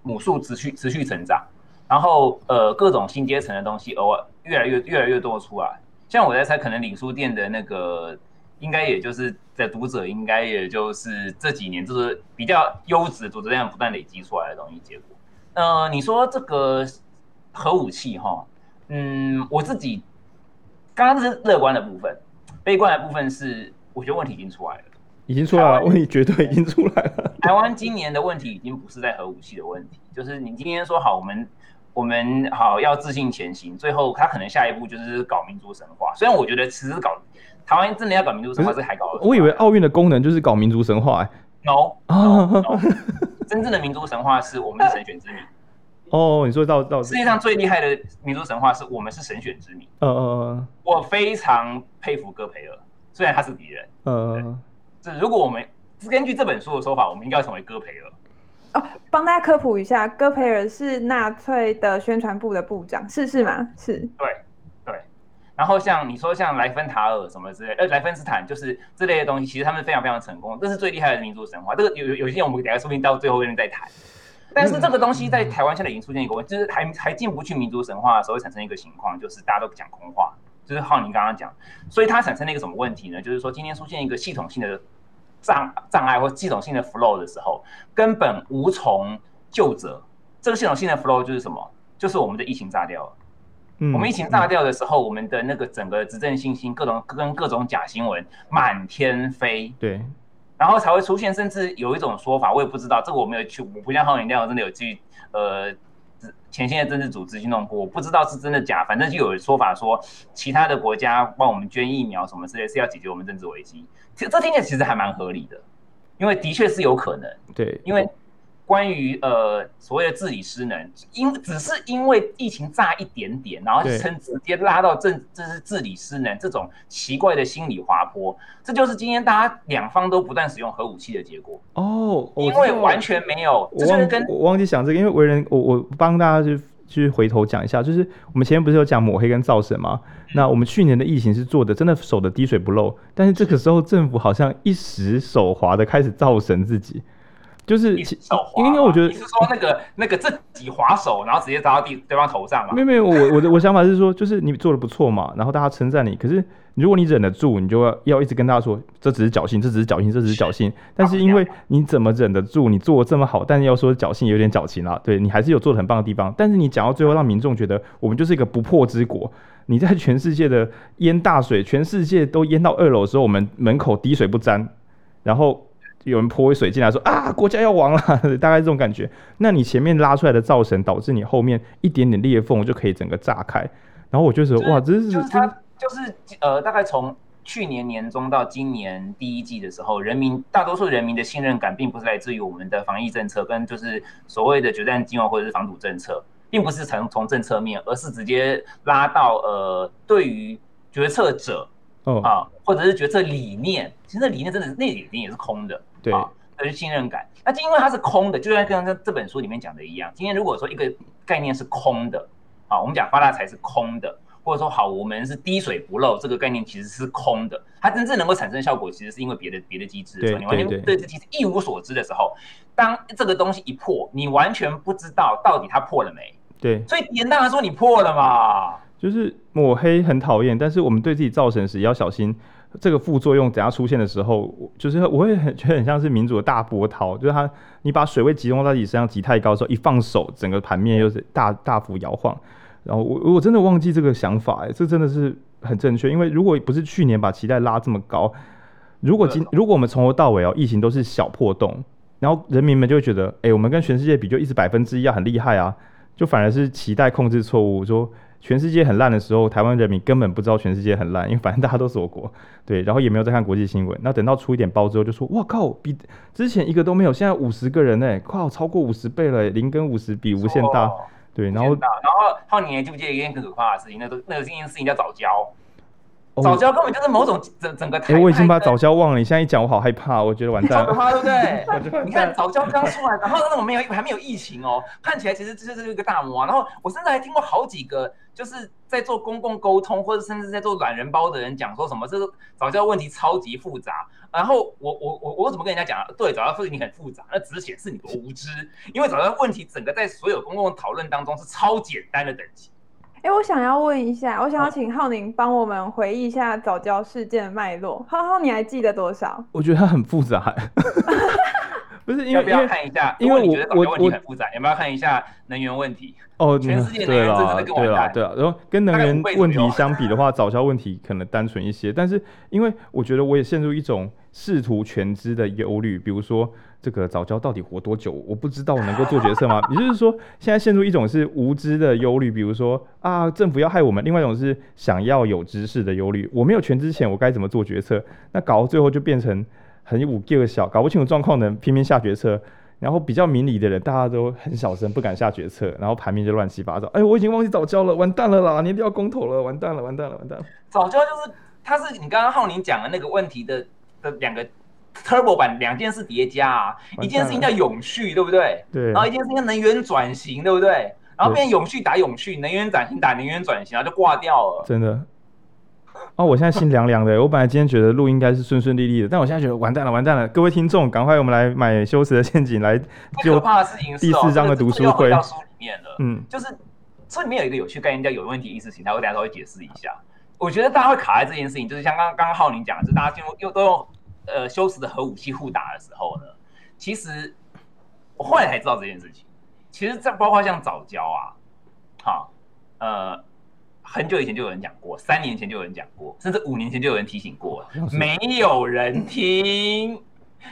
[0.09, 1.47] 母数持续持续成长。
[1.87, 5.79] 然后，呃，各种新阶层的东西，偶尔越来越越来越多出来。
[6.09, 8.16] 像我在猜，可能领书店的那个，
[8.59, 14.79] 应该也就是的读者，应该也就是这几年就是比较优质的读者量不断累积出来的东西。
[14.81, 15.16] 结果，
[15.55, 16.87] 呃，你说这个
[17.53, 18.44] 核武器哈，
[18.88, 20.03] 嗯，我自己
[20.94, 22.14] 刚刚是乐观的部分，
[22.62, 24.85] 悲观的部分是，我觉得问题已经出来了，
[25.29, 27.33] 已经出来了，问题绝对已经出来了。
[27.41, 31.47] 台湾今年的问题已经不是在核武器的问题，就是你今天说好我们。
[31.95, 36.14] 我们好要自信前行，最后他可能下一步就是搞民族神话。
[36.14, 37.19] 虽然我觉得其实搞
[37.67, 41.29] 台湾真的要搞民族神话是还搞，我以为奥运的功能就是搞民族神话、欸。
[41.64, 42.79] No，, no, no
[43.49, 45.43] 真正的民族神话是我们是神选之民。
[46.11, 49.88] 哦，你说到到世界上最厉害的民族神话是我们是神选之民。
[49.99, 52.79] 嗯嗯嗯，我非常佩服戈培尔，
[53.12, 53.88] 虽然他是敌人。
[54.05, 54.61] 嗯嗯，
[55.09, 55.66] 这如果我们
[56.01, 58.12] 是根据这本书的说法，我们应该要成为戈培尔。
[58.75, 63.66] 哦，帮大家科普一下，戈培尔是纳粹的宣传部的部长，是是吗？
[63.79, 63.99] 是。
[64.18, 64.37] 对
[64.85, 65.01] 对。
[65.57, 71.75] 然后像你说像莱芬塔尔什么之类，呃，莱芬斯坦就是这类的东西，其实他们非常非常成功，这是最厉害的民族神话。
[71.75, 73.88] 这个有有有些我们等下说不定到最后面再谈。
[74.55, 80.35] 但是这个东西在台湾现在已经出现一个问题，就是还还进不去民族神话的时候，会产生一个情况，就是大家都讲空话，
[80.66, 81.51] 就是浩宁刚刚讲，
[81.88, 83.23] 所以它产生了一个什么问题呢？
[83.23, 84.79] 就是说今天出现一个系统性的。
[85.40, 89.18] 障障碍或系统性的 flow 的时候，根本无从
[89.51, 90.03] 救责。
[90.40, 91.70] 这个系统性的 flow 就是什么？
[91.98, 93.12] 就是我们的疫情炸掉了。
[93.79, 99.72] 嗯，我们疫情炸掉的时候，嗯、我们的那个整个执政信心，各种跟各种假新闻满天飞。
[99.79, 100.01] 对，
[100.57, 105.01] 然后才会出现，甚至有一种说法，我也不知道，这个我没有去，我不像浩年那样真的有去
[105.33, 105.72] 呃
[106.50, 109.98] 前线的政治组织去弄过，我不知道是真的假，反正就有说法说
[110.35, 113.85] 其他的国家帮我们捐疫苗什么之类，是要解决我们政治危机。
[114.14, 115.61] 其实这听起来其实还蛮合理的，
[116.18, 118.09] 因为的确是有可能，对，因为。
[118.68, 132.31] 关于呃所谓的治理失能，因只是因为疫情炸一点点，然后称直接拉到政，这是治理失能这种奇怪的心理滑坡，这就是今天大家两方都不断使用核武器的结果哦。
[132.37, 139.98] 因为完全没有，我忘跟我忘记想这个，因为为人，我我帮大家去去回头讲一下，就是我们前面不是有讲抹黑跟造神吗？
[140.04, 147.02] 嗯、那我们去年的疫情是做的真的守的滴水不漏，但是这个时候政府好像一时手滑的开始造神自己。
[147.68, 147.94] 就是，
[148.57, 152.72] 因为我觉得你是说那个那个自己滑手，然后直接砸到地对方头上嘛？
[152.72, 156.16] 没有没有，我我的我想法是说，就是你做的不错嘛，然后大家称赞你。
[156.16, 156.42] 可是
[156.74, 160.72] 如果你忍得住，你就要要一直跟大家说，这只是侥幸，这只是侥幸，这只是侥幸。
[160.96, 162.70] 但是因为你怎么忍得住？
[162.70, 164.98] 你做的这么好，但是要说侥幸有点矫情啦。
[165.04, 166.35] 对，你还是有做的很棒的地方。
[166.38, 169.31] 但是你讲到最后，让民众觉得我们就是一个不破之国。
[169.66, 170.66] 你在全世界的
[170.98, 174.68] 淹大水，全世界都淹到二楼的时候，我们门口滴水不沾，
[175.22, 175.67] 然后。
[176.09, 178.01] 有人泼水进来说啊，国家要亡了，
[178.38, 179.09] 大概这种感觉。
[179.38, 183.61] 那你前面拉出来的造神，导致你后面一点点裂缝就可以整个炸开。
[184.11, 200.59] 然后我就说，哇，这是就是他就是呃，大概从去年年中到今年第一季的时候，人民大多数人民的信任感，并不是来自于我们的防疫政策跟就是所谓的决战计划或者是防堵政策，并不是从从政策面，而是直接拉到呃，对于
[200.90, 201.68] 决策者。
[202.05, 207.26] 哦啊，或者是决策理念，其实那理念真的是那理念也是空的，对，啊，那是信任感。
[207.44, 210.92] 那就因为它是空的，就像刚刚这本书里面讲的一样，今天如果说一个
[211.24, 212.28] 概念是空的，
[212.68, 222.34] 啊，我们讲发大财是空的，或者说好，我们是滴水不漏，这个概念其实是空的，它真正能够产生效果，其实是因为别的别的机制的时候，你完全对这机制一无所知的时候，
[222.74, 228.76] 当这个东西一破，你完全不知道到底它破了没，对，所以严当然说你破了嘛。
[228.98, 232.34] 就是抹黑很讨厌，但是我们对自己造成时也要小心，
[232.78, 237.50] 这个副作用等下出现的时候，就是我会很觉得很像是民主的大波涛，就是它
[237.83, 242.37] 你把水位集中到自己身上挤太高的时候，一放手，整个盘面又是大大幅摇晃。
[242.85, 248.33] 然后我我真的忘记这个想法，哎，这真的是很正确，因为如果不是去年把期待拉这么高，
[249.00, 251.83] 如果今如果我们从头到尾哦，疫情都是小破洞，
[252.18, 255.74] 然后人民们就会觉得，哎，我们跟全世界比就一直百分之一啊，很厉害啊，
[256.16, 258.11] 就反而是期待控制错误，说。
[258.40, 262.33] 全世界很烂的时候，台湾人民根本不知道全世界很烂，因为反正大家都锁国，
[262.64, 263.98] 对，然后也没有在看国际新闻。
[264.03, 265.96] 那等到出一点包之后，就说哇靠，比
[266.33, 270.90] 之前一个都没有，现在五十个人哎，靠，超过五十倍了，零跟五十比无限大，
[271.35, 273.98] 对，然后然后浩年记不记得一件更可怕的事情？
[273.98, 275.48] 那都那个一件事情叫藻礁。
[276.42, 279.18] 藻礁根本就是某种整整个台，哎，我已经把早教忘了。
[279.18, 280.87] 你现在一讲，我好害怕，我觉得完蛋了。
[280.87, 281.27] 可怕，对不
[281.90, 282.05] 对？
[282.05, 286.46] 你看早教刚出来，然后那种没有还没有疫情哦，看起来其实这就是一个大魔王。
[286.46, 294.07] 然后我甚至还听过好几个，就是在做公共沟通或者甚至在做懒人包的人讲说什么这个早教问题超级复杂。
[294.31, 296.07] 然后我我我我怎么跟人家讲？
[296.18, 298.48] 对，早教问题很复杂，那只是显示你多无知。
[298.92, 302.70] 因为早教问题整个在所有公共讨论当中是超简单的等级。
[303.29, 308.03] 哎，我想要问一下，我想要请浩宁帮我们回忆一下早教事件的脉络。
[308.09, 309.45] 浩浩，你还记得多少？
[309.53, 310.55] 我觉得它很复杂，
[312.07, 313.14] 不是因为要不要看一下？
[313.19, 316.14] 因为你觉得早教问题很复杂，要不要看一下能源问题？
[316.38, 318.11] 哦，全世界能源真的更完蛋。
[318.14, 321.93] 对啊，然后跟能源问题相比的话，早教问题可能单纯一些。
[321.93, 326.51] 但是因为我觉得我也陷入一种试图全知的忧虑，比如说。
[326.81, 328.12] 这个早教到底活多久？
[328.27, 329.61] 我不知道我能够做决策吗？
[329.71, 336.31] 也就是说，现在陷入一种是无知的忧虑，比如说啊，政府要害我们；另外一种是想要有知识的忧虑。
[336.33, 338.01] 我没有全知前，我该怎么做决策？
[338.31, 339.45] 那搞到最后就变成
[339.83, 342.41] 很五个小，搞不清楚状况的人拼命下决策，
[342.79, 346.87] 然后比较明理的人大家都很小声，不敢下决策，然后盘面就乱七八糟。
[346.95, 348.61] 哎，我已经忘记早教了，完蛋了啦！
[348.61, 350.45] 年底要公投了，完蛋了，完蛋了，完蛋了。
[350.69, 353.67] 早教就是它是你刚刚浩宁讲的那个问题的
[354.01, 354.47] 的两个。
[355.04, 358.64] Turbo 版两件事叠加啊，一件事情叫永续，对不对？
[358.72, 358.92] 对。
[358.92, 360.92] 然后一件事情叫能源转型，对不对？
[361.16, 364.64] 然后变永续打永续，能源转型打能源转型，然后就挂掉了。
[364.66, 365.00] 真的。
[366.14, 367.20] 哦，我现在心凉凉的。
[367.20, 370.28] 我本来今天觉得录应该是顺顺利利的，但我现在觉得完蛋了，完蛋了。
[370.28, 372.78] 各位听众，赶快我们来买修辞的陷阱来。
[373.22, 375.11] 最可怕的事情是、哦、第四章的读书会。
[375.11, 375.96] 书里面了。
[375.98, 376.22] 嗯。
[376.28, 376.46] 就是
[377.08, 379.92] 这里面有一个有趣概念叫有问题意识形态，我等下稍微解释一下。
[380.38, 383.88] 我觉得大家会卡在这件事情，就是像刚刚刚刚浩宁讲的，就是大家进入又都用。
[384.35, 386.25] 呃，修辞的核武器互打的时候呢，
[386.77, 387.35] 其实
[388.17, 389.25] 我后来才知道这件事情。
[389.71, 391.33] 其实，这包括像早教啊，
[392.03, 392.33] 好，
[392.79, 393.23] 呃，
[393.83, 400.03] 很久以前就有人讲过，三年前就有人讲过，甚至五年前就有人提醒过，没有人听。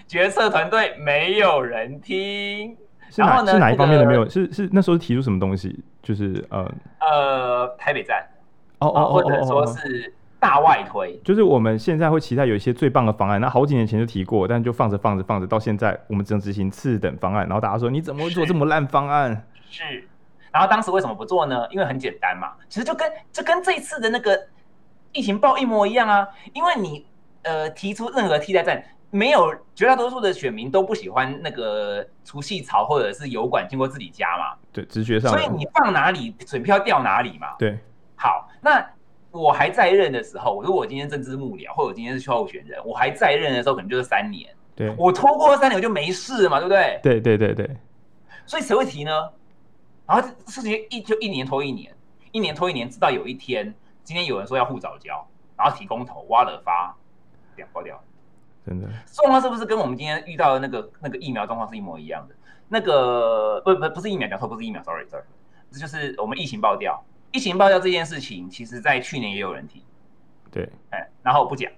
[0.06, 2.76] 决策团队没有人听。
[3.08, 4.24] 是哪然后呢是哪一方面的没有？
[4.24, 5.82] 这个是是那时候提出什么东西？
[6.02, 8.28] 就是呃呃，台北站，
[8.78, 11.16] 哦哦或者哦哦，说是大外推。
[11.24, 19.46] 就是我们现在会期待有一些最棒的方案，那好几年前就提过，但就放着放着放着，到现在我们只能执行次等方案，然后大家说你怎么会做这么烂方案？
[19.70, 20.08] 是，
[20.52, 21.66] 然后当时为什么不做呢？
[21.70, 24.46] 因为很简单嘛，其实就跟就跟这一次的那个
[25.12, 27.06] 疫情报一模一样啊，因为你
[27.42, 28.82] 呃提出任何替代站。
[29.08, 34.56] 没有，绝大多数的选民都不喜欢那个除夕潮或者是油管经过自己家嘛。
[34.72, 35.30] 对，直觉上。
[35.30, 37.54] 所以你放哪里，选票掉哪里嘛。
[37.56, 37.78] 对。
[38.16, 38.84] 好，那
[39.36, 44.48] 我还在任的时候，如果我今天政治幕僚，或者我今天是区候选人，我还在任的时候，可能就是三年。
[44.74, 44.94] 对。
[44.98, 47.00] 我拖过三年，我就没事嘛，对不对？
[47.02, 47.76] 对对对对。
[48.46, 49.10] 所以谁会提呢？
[50.06, 51.92] 然后事情一就一年拖一年，
[52.32, 55.24] 一年拖一年，直到有一天，今天有人说要护藻礁，
[55.56, 56.94] 然后提公投，挖了发，
[57.56, 58.00] 两爆掉。
[58.64, 62.34] 真的状况是不是跟我们今天遇到的那个那个疫苗状况是一模一样的？
[62.68, 65.24] 那个不不不是疫苗，讲错不是疫苗，sorry sorry，
[65.70, 67.00] 这就是我们疫情爆掉。
[67.36, 69.82] 疫情爆掉这件事情，其实在去年也有人提，
[70.50, 71.70] 对，哎，然后我不讲，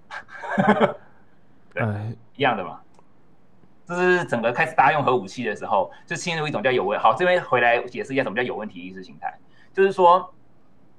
[1.75, 2.79] 对，唉一样的嘛。
[3.85, 7.01] 这是整个开始大家用核武器的时候，就进入一种叫有问。
[7.01, 9.37] 好，这边回来解释一下什么叫有问题意识形态，
[9.75, 10.33] 就是说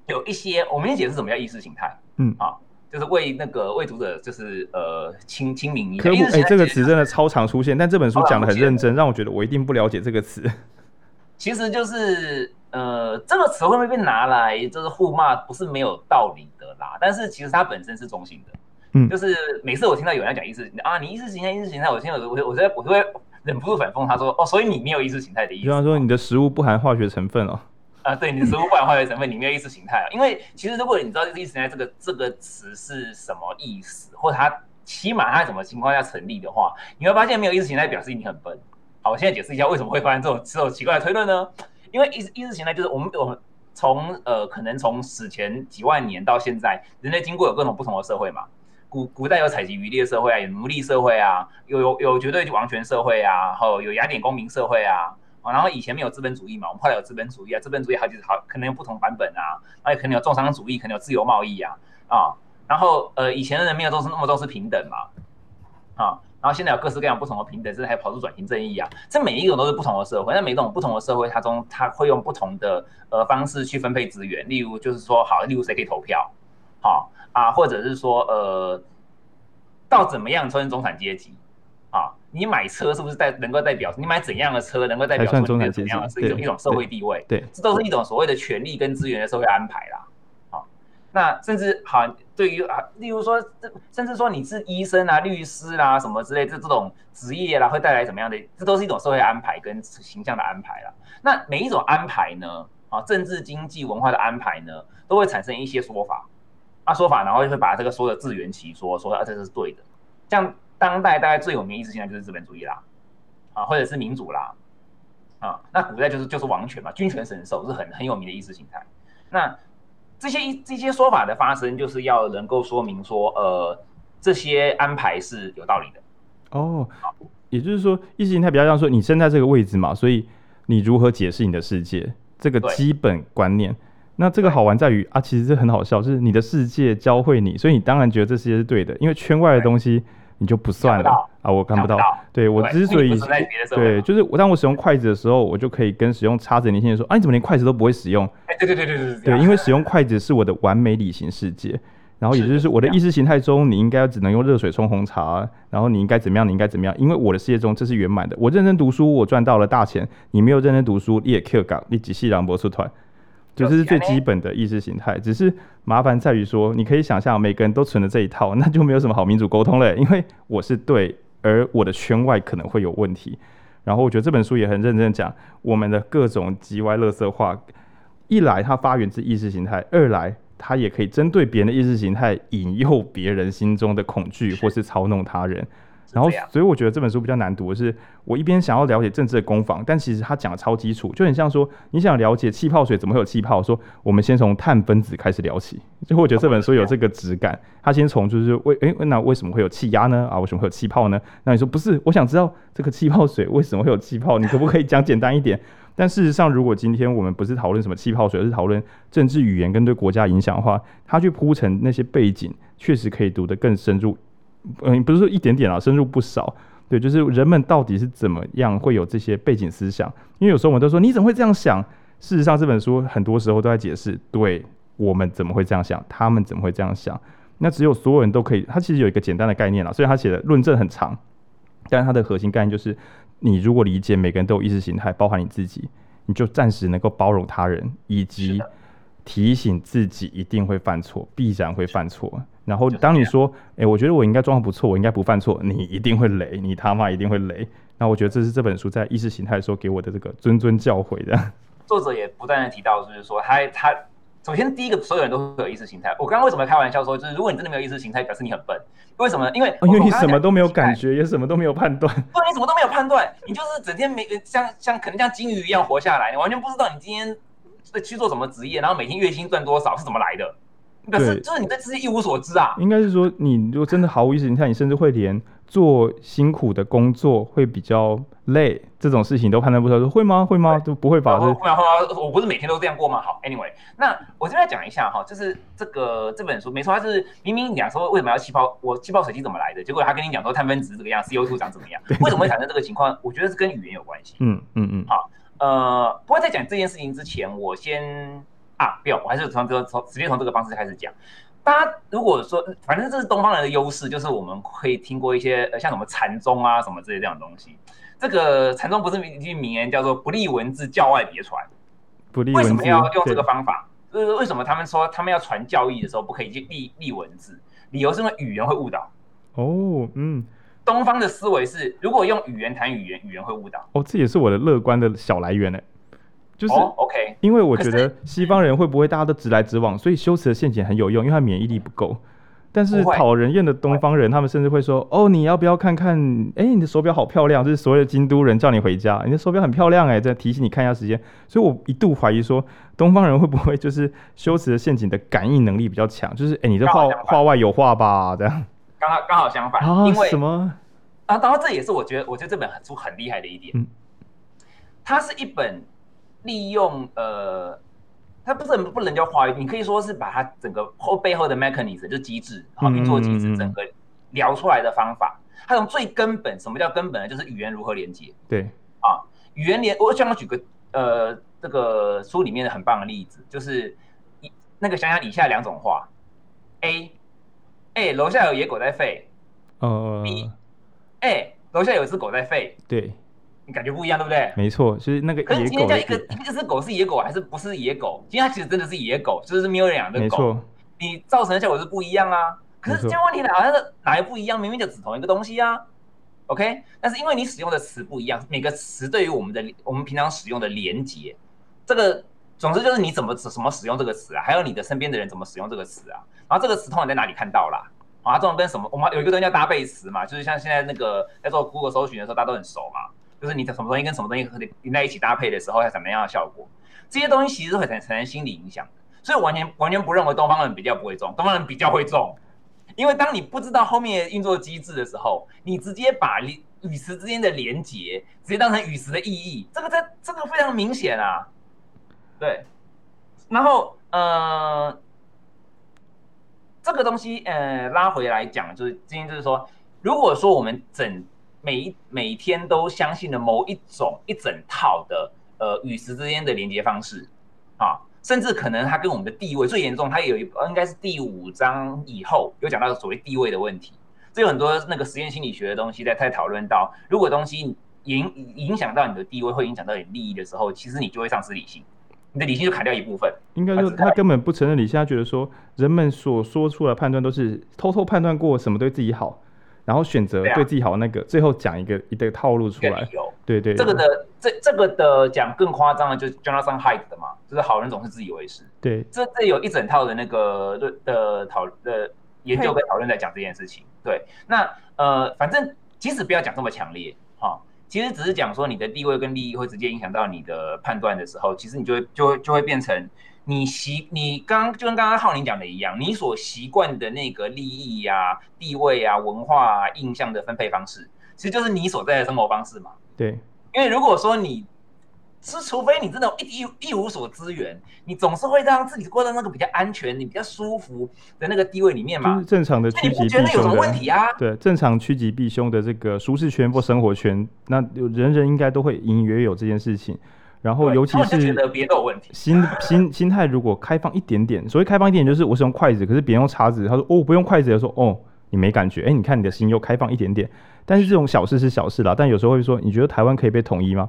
[0.06, 2.54] 有一些我们先解释什么叫意识形态，嗯啊。
[2.92, 6.02] 就是为那个为读者，就是呃清清明一下。
[6.02, 10.42] 科普哎，这个词真的超常出现，但这本书讲的很认真，让我觉得我一定不了解这个词。
[11.38, 16.96] 其实就是呃，这个词会不会被拿来就是互骂，不是没有道理的啦。
[17.00, 18.58] 但是其实它本身是中性的。
[18.92, 23.04] 嗯，就是每次我听到有人讲意识啊，你意识形态，意识形态，我听到我我我在我就会
[23.44, 25.62] 忍不住反讽他说，哦，所以你没有意识形态的意思。
[25.64, 27.58] 比方说你的食物不含化学成分哦。
[28.02, 30.06] 啊，对，你的食物不含化学成分，你没有意识形态啊。
[30.10, 34.52] 因为其实如果你知道意识形态这个这个词是什么意思，或者它
[34.84, 38.58] 起码它什么情况下成立的话，你会发现没有意识形态表示你很笨。
[39.02, 41.48] 好，我现在解释一下为什么会发生这种这种奇怪的推论呢？
[41.92, 43.38] 因为意识意识形态就是我们我们
[43.74, 48.44] 从呃可能从史前几万年到现在，人类经过有各种不同的社会嘛。
[48.88, 55.14] 古古代有采集渔猎社会啊，有奴隶社会啊，有有有绝对王权社会啊，然后有雅典公民社会啊。
[55.42, 61.74] 然后以前没有资本主义嘛，我们后来有资本主义啊，资本主义还有就是好可能有不同版本啊，而且可能有重商主义，可能有自由贸易啊
[62.08, 62.34] 啊，
[62.68, 65.08] 然后呃以前的人没有都是那么都是平等嘛
[65.94, 76.30] 啊，然后现在有各式各样不同的平等，甚至还跑出转型正义啊，这每一种都是不同的社会，那每一种不同的社会，它中它会用不同的呃方式去分配资源，例如就是说好，例如谁可以投票，
[76.80, 78.82] 好啊，或者是说呃
[79.88, 81.34] 到怎么样称中产阶级
[81.90, 82.14] 啊。
[82.32, 87.24] 你买车是不是代能够代表你买怎样的车能够代表出你的怎样的是一种一种社会地位？
[87.26, 90.06] 对，这都是一种所谓的权利跟资源的社会安排啦。
[90.48, 90.64] 好，
[91.10, 92.06] 那甚至好，
[92.40, 93.38] 对于啊，例如说，
[93.92, 98.48] 甚至说你是医生啊、律师、啊、什么之类，这这种职业啦，会带来什么样的？
[98.56, 100.94] 这都是一种社会安排跟形象的安排啦。
[101.20, 104.72] 那每一种安排呢，啊，政治、经济、文化的安排呢，
[105.06, 106.26] 都会产生一些说法。
[106.84, 109.82] 啊，说法，然后就会把这个说的自圆其说，说啊，这是对的，
[110.30, 110.54] 像。
[110.78, 112.82] 当代大概最有名意识形态就是资本主义啦，
[113.52, 114.50] 啊，或者是民主啦，
[115.38, 118.82] 啊，那古代就是就是王权嘛，君权神授是很很有名的意识形态。
[119.28, 119.54] 那
[120.20, 123.76] 这些一这些说法的发生，就是要能够说明说，呃，
[124.20, 126.00] 这些安排是有道理的。
[126.56, 126.86] 哦，
[127.48, 130.28] 也就是说，意识形态比较像说，你身在这个位置嘛，所以
[130.66, 133.74] 你如何解释你的世界，这个基本观念。
[134.16, 140.02] 那这个好玩在于啊，其实这很好笑，就是你的世界教会你，所以你当然觉得这世界是对的，因为圈外的东西。
[140.42, 141.10] 你就不算了
[141.42, 141.52] 啊！
[141.52, 141.98] 我看不到。
[142.32, 143.14] 对，我之所以
[143.74, 148.26] 对，就是我当我使用筷子的时候，我就可以跟使用叉子的年轻人说：“啊，你怎么连筷子都不会使用？”
[148.58, 151.78] 对对对对对对，因为使用筷子是我的完美理性世界。
[152.18, 156.46] 然后也就是我的意识形态中，你应该只能用热水冲红茶，然后你应该怎么样？
[156.46, 156.94] 你应该怎么样？
[156.98, 158.36] 因为我的世界中这是圆满的。
[158.38, 162.90] 我认真读书，我赚到了大钱；你没有认真读书，你也 Q 港，你只是狼博士团。
[163.54, 165.52] 就这是最基本的意识形态，只是
[165.84, 169.94] 麻烦在于说，你可以想象每个人都存了这一套，那就没有什么好民主沟通了。
[169.96, 173.38] 因为我是对，而我的圈外可能会有问题。
[173.84, 177.58] 然后我觉得这本书也很认真讲我们的各种极歪乐色化，
[178.28, 185.66] 一来它发源自意识形态，二来它也可以针对别人的意识形态引诱别人心中的恐惧，或是操弄他人。
[186.12, 187.94] 然后，所以我觉得这本书比较难读的是，
[188.24, 195.80] 我一边想要了解政治的攻防，但其实他讲的超基础，就很像说你想了解气泡水怎么会有气泡，说我们先从碳分子开始聊起。
[196.06, 200.28] 就我觉得这本书有这个质感，他先从就是为诶，那为什么会有气压呢？
[200.30, 201.20] 啊，为什么会有气泡呢？
[201.44, 205.58] 那你说不是，我想知道这个气泡水为什么会有气泡，你可不可以讲简单一点？
[205.94, 214.16] 但事实上，如果今天我们不是讨论什么气泡水，而是讨论政治语言跟对国家影响的话，他去铺陈那些背景，确实可以读得更深入。
[214.82, 216.54] 嗯，不是说一点点啊，深入不少。
[216.88, 220.12] 对，就是人们到底是怎么样会有这些背景思想？
[220.38, 221.80] 因为有时候我们都说你怎么会这样想？
[222.18, 224.64] 事实上这本书很多时候都在解释，对
[224.96, 227.18] 我们怎么会这样想，他们怎么会这样想。
[227.58, 231.16] 那只有所有人都可以，他其实有一个简单的概念啦，所以他写的论证很长，
[231.88, 232.96] 但是它的核心概念就是，
[233.38, 235.88] 你如果理解每个人都有意识形态，包含你自己，
[236.26, 238.60] 你就暂时能够包容他人，以及
[239.24, 242.42] 提醒自己一定会犯错，必然会犯错。
[242.64, 247.66] 然后当你说，哎、欸，我觉得我应该状况不错，我应该不犯错，你一定会雷，你他妈一定会雷。
[247.98, 251.38] 那我觉得这是这本书在意识形态的时候给我的这个谆谆教诲的。
[251.86, 253.94] 作者也不断的提到，就是说他他。
[254.42, 256.16] 首先，第一个，所有人都会有意识形态。
[256.18, 258.74] 我刚刚为什么开玩笑说，就是如果你真的没有意识形态，表示你很笨。
[259.18, 259.50] 为什么？
[259.52, 262.10] 因为因为你什么都没有感觉，也什么都没有判断。
[262.14, 267.36] 对，你什么都没有判断，你就是整天没像像可能像金鱼一样活下来，你完全不知道你今天
[268.02, 270.54] 去做什么职业，然后每天月薪赚多少是怎么来的。
[271.10, 272.74] 可是就是你对这些一无所知啊。
[272.78, 280.44] 应该是说，你如果真的毫无意识你看，你甚至会连做辛苦的工作会比较累这种事情都判断不出来，说会吗？
[280.44, 280.78] 会吗？
[280.80, 281.38] 都不会吧？
[281.38, 281.54] 会吗？
[281.54, 281.76] 会吗？
[282.20, 283.20] 我不是每天都这样过吗？
[283.20, 289.84] 好，Anyway，那我这边讲一下哈，就是这个这本书没错，它是明明讲说为什么要气泡，我气泡水机怎么来的？
[289.84, 292.02] 结果他跟你讲说碳分子这个样，CO2 长怎么样？
[292.20, 293.16] 为什么会产生这个情况？
[293.22, 294.34] 我觉得是跟语言有关系。
[294.40, 295.04] 嗯嗯嗯。
[295.06, 298.42] 好，呃，不过在讲这件事情之前，我先
[298.80, 301.12] 啊，不要，我还是从这个从直接从这个方式开始讲。
[301.62, 307.76] 大家如果说，反正这是东方人的优势，就是我们会听过一些呃，像什么禅宗啊什么这些这样的东西。
[308.18, 311.62] 这个禅宗不是一句名言，叫做“不立文字，教外别传”。
[312.32, 313.86] 不立文字，为什么要用这个方法？
[314.10, 317.60] 就是为什么他们说他们要传教义的时候不可以去立立文字？
[317.90, 319.10] 理由是因为语言会误导。
[319.56, 320.42] 哦，嗯。
[320.82, 323.86] 东方的思维是，如果用语言谈语言，语言会误导。
[323.92, 325.78] 哦，这也是我的乐观的小来源呢。
[326.60, 332.14] 就是 OK，因为我觉得西方人会不会大家都直来直往，所以修辞的陷阱很有用，因为他免疫力不够。
[332.70, 336.14] 但是讨人厌的东方人，他们甚至会说：“哦，你要不要看看？
[336.54, 342.62] 哎，你的手表好漂亮，就是所有的京都人叫你回家，你的手表很漂亮哎，在提醒你看一下时间。”所以我一度怀疑说，
[342.94, 346.32] 东方人会不会就是修辞的陷阱的感应能力比较强？
[346.36, 348.36] 就是哎，你这话话外有话吧？
[348.36, 348.64] 这样。
[348.98, 350.70] 刚好刚好相反，啊、因为什么？
[351.24, 353.72] 啊，然后这也是我觉得，我觉得这本书很厉害的一点。
[353.74, 353.86] 嗯，
[355.02, 355.82] 它是一本。
[356.42, 357.78] 利用呃，
[358.44, 363.82] 它不是很不能叫话语，你可以说是把它整个后背后的 mechanism 就机制，好运作机制，整个
[364.30, 365.38] 聊出来的方法。
[365.68, 367.28] 它从最根本，什么叫根本呢？
[367.28, 368.32] 就是语言如何连接。
[368.48, 368.62] 对
[369.00, 369.20] 啊，
[369.54, 370.60] 语言连，我想要举个
[370.92, 373.96] 呃，这个书里面的很棒的例子，就是
[374.40, 376.08] 一那个想想以下两种话
[376.80, 377.12] ：A，
[377.94, 379.22] 哎，楼下有野狗在吠。
[379.78, 380.50] 呃，B，
[381.20, 382.72] 哎，楼下有只狗在吠。
[382.88, 383.12] 对。
[383.72, 384.52] 感觉不一样，对不对？
[384.56, 385.54] 没错，就是那个野狗。
[385.54, 388.24] 可是今天叫一个一只狗是野狗还是不是野狗？
[388.28, 390.24] 今天它其实真的是野狗，就是没有养的狗。
[390.24, 390.64] 没错，
[390.98, 392.56] 你造成的效果是不一样啊。
[392.80, 394.58] 可是今天问题来，好像是哪一不一样？
[394.58, 395.78] 明明就只同一个东西啊。
[396.46, 401.36] OK，但是因为你使用的词不一样，每个词对于我们的我们平常使用的连接，
[401.86, 402.24] 这个
[402.58, 406.18] 总之就是你怎么怎么使用这个词啊，还有你的身边的人怎么使用这个词啊。
[406.48, 407.88] 然后这个词通常在哪里看到啦？
[408.22, 408.88] 啊，这种跟什么？
[408.92, 413.08] 我们有一个东西叫搭配词嘛，就是像现在那个在做 Google 搜寻的时候，大家都很熟嘛。
[413.40, 414.48] 就是你的什么东西跟什么东西
[414.82, 416.68] 连在一起搭配的时候，要怎么样的效果？
[417.08, 418.86] 这些东西其实会产生心理影响。
[419.22, 422.34] 所以完全完全不认为东方人比较不会中，东方人比较会中。
[422.96, 426.40] 因为当你不知道后面运作机制的时候，你直接把
[426.82, 431.46] 语词之间的连接直接当成语词的意义，这个在这个非常明显啊。
[432.38, 432.64] 对，
[433.48, 434.98] 然后呃，
[436.82, 439.68] 这个东西呃拉回来讲，就是今天就是说，
[440.00, 441.24] 如果说我们整
[441.62, 447.28] 每一每天都相信了某一种一整套的呃与时之间的连接方式
[447.76, 453.92] 啊，甚至可能它跟我们的地位最严重，它也有一应该是第五章以后有讲到所谓地位的问题。
[454.32, 461.82] 这有很多那个实验心理学的东西在在讨论到，如果东西影影响到你的地位，会影响到你利益的时候，其实你就会丧失理性，
[462.32, 463.30] 你的理性就砍掉一部分。
[463.54, 469.42] 应该说他根本不承认理性，他觉得说人们所说出来的判断都是偷偷判断过什么对自己好。
[469.84, 473.08] 然后选择对自己好那个，最后讲一个一个套路出来。
[473.44, 478.62] 对对，这个的这这个的讲更夸张的，就是 Jonathan Haidt 的嘛，就是好人总是自以为是。
[478.80, 482.10] 对，这这有一整套的那个的的讨的
[482.44, 483.84] 研究跟讨论在讲这件事情。
[484.04, 493.08] 对，那呃，反正即使不要讲这么强烈哈，其实只是讲说你的地位跟利益会直接影响到你的判断的时候，其实你就会就会就会变成。
[493.50, 502.92] 你习你刚就跟刚刚浩宁讲的一样，你所习惯的那个利益啊、地位啊、文化啊、印象的分配方式，其实就是你所在的生活方式嘛。
[503.16, 503.36] 对，
[503.74, 504.64] 因为如果说你
[505.40, 512.34] 是除非你真的一一一无所资源，你总是会让自己过到那个比较安全、你比较舒服的那个地位里面嘛。
[512.34, 513.24] 就是正常的趋吉避凶的。
[513.24, 514.32] 你觉得有什么问题啊？
[514.38, 520.16] 对，正常趋吉避凶的这个舒适圈或生活圈，那人人应该都会隐隐约约有这件事情。
[520.62, 521.40] 然后，尤其是
[522.32, 528.18] 心 心心态如果开放一点点，所谓开放一点点，就是我是用筷子，可是别人用叉子，他说哦不用筷子，他说哦
[528.50, 530.48] 你没感觉，哎你看你的心又开放一点点。
[530.84, 534.08] 但是这种小事是小事啦，但有时候会说你觉得台湾可以被统一吗？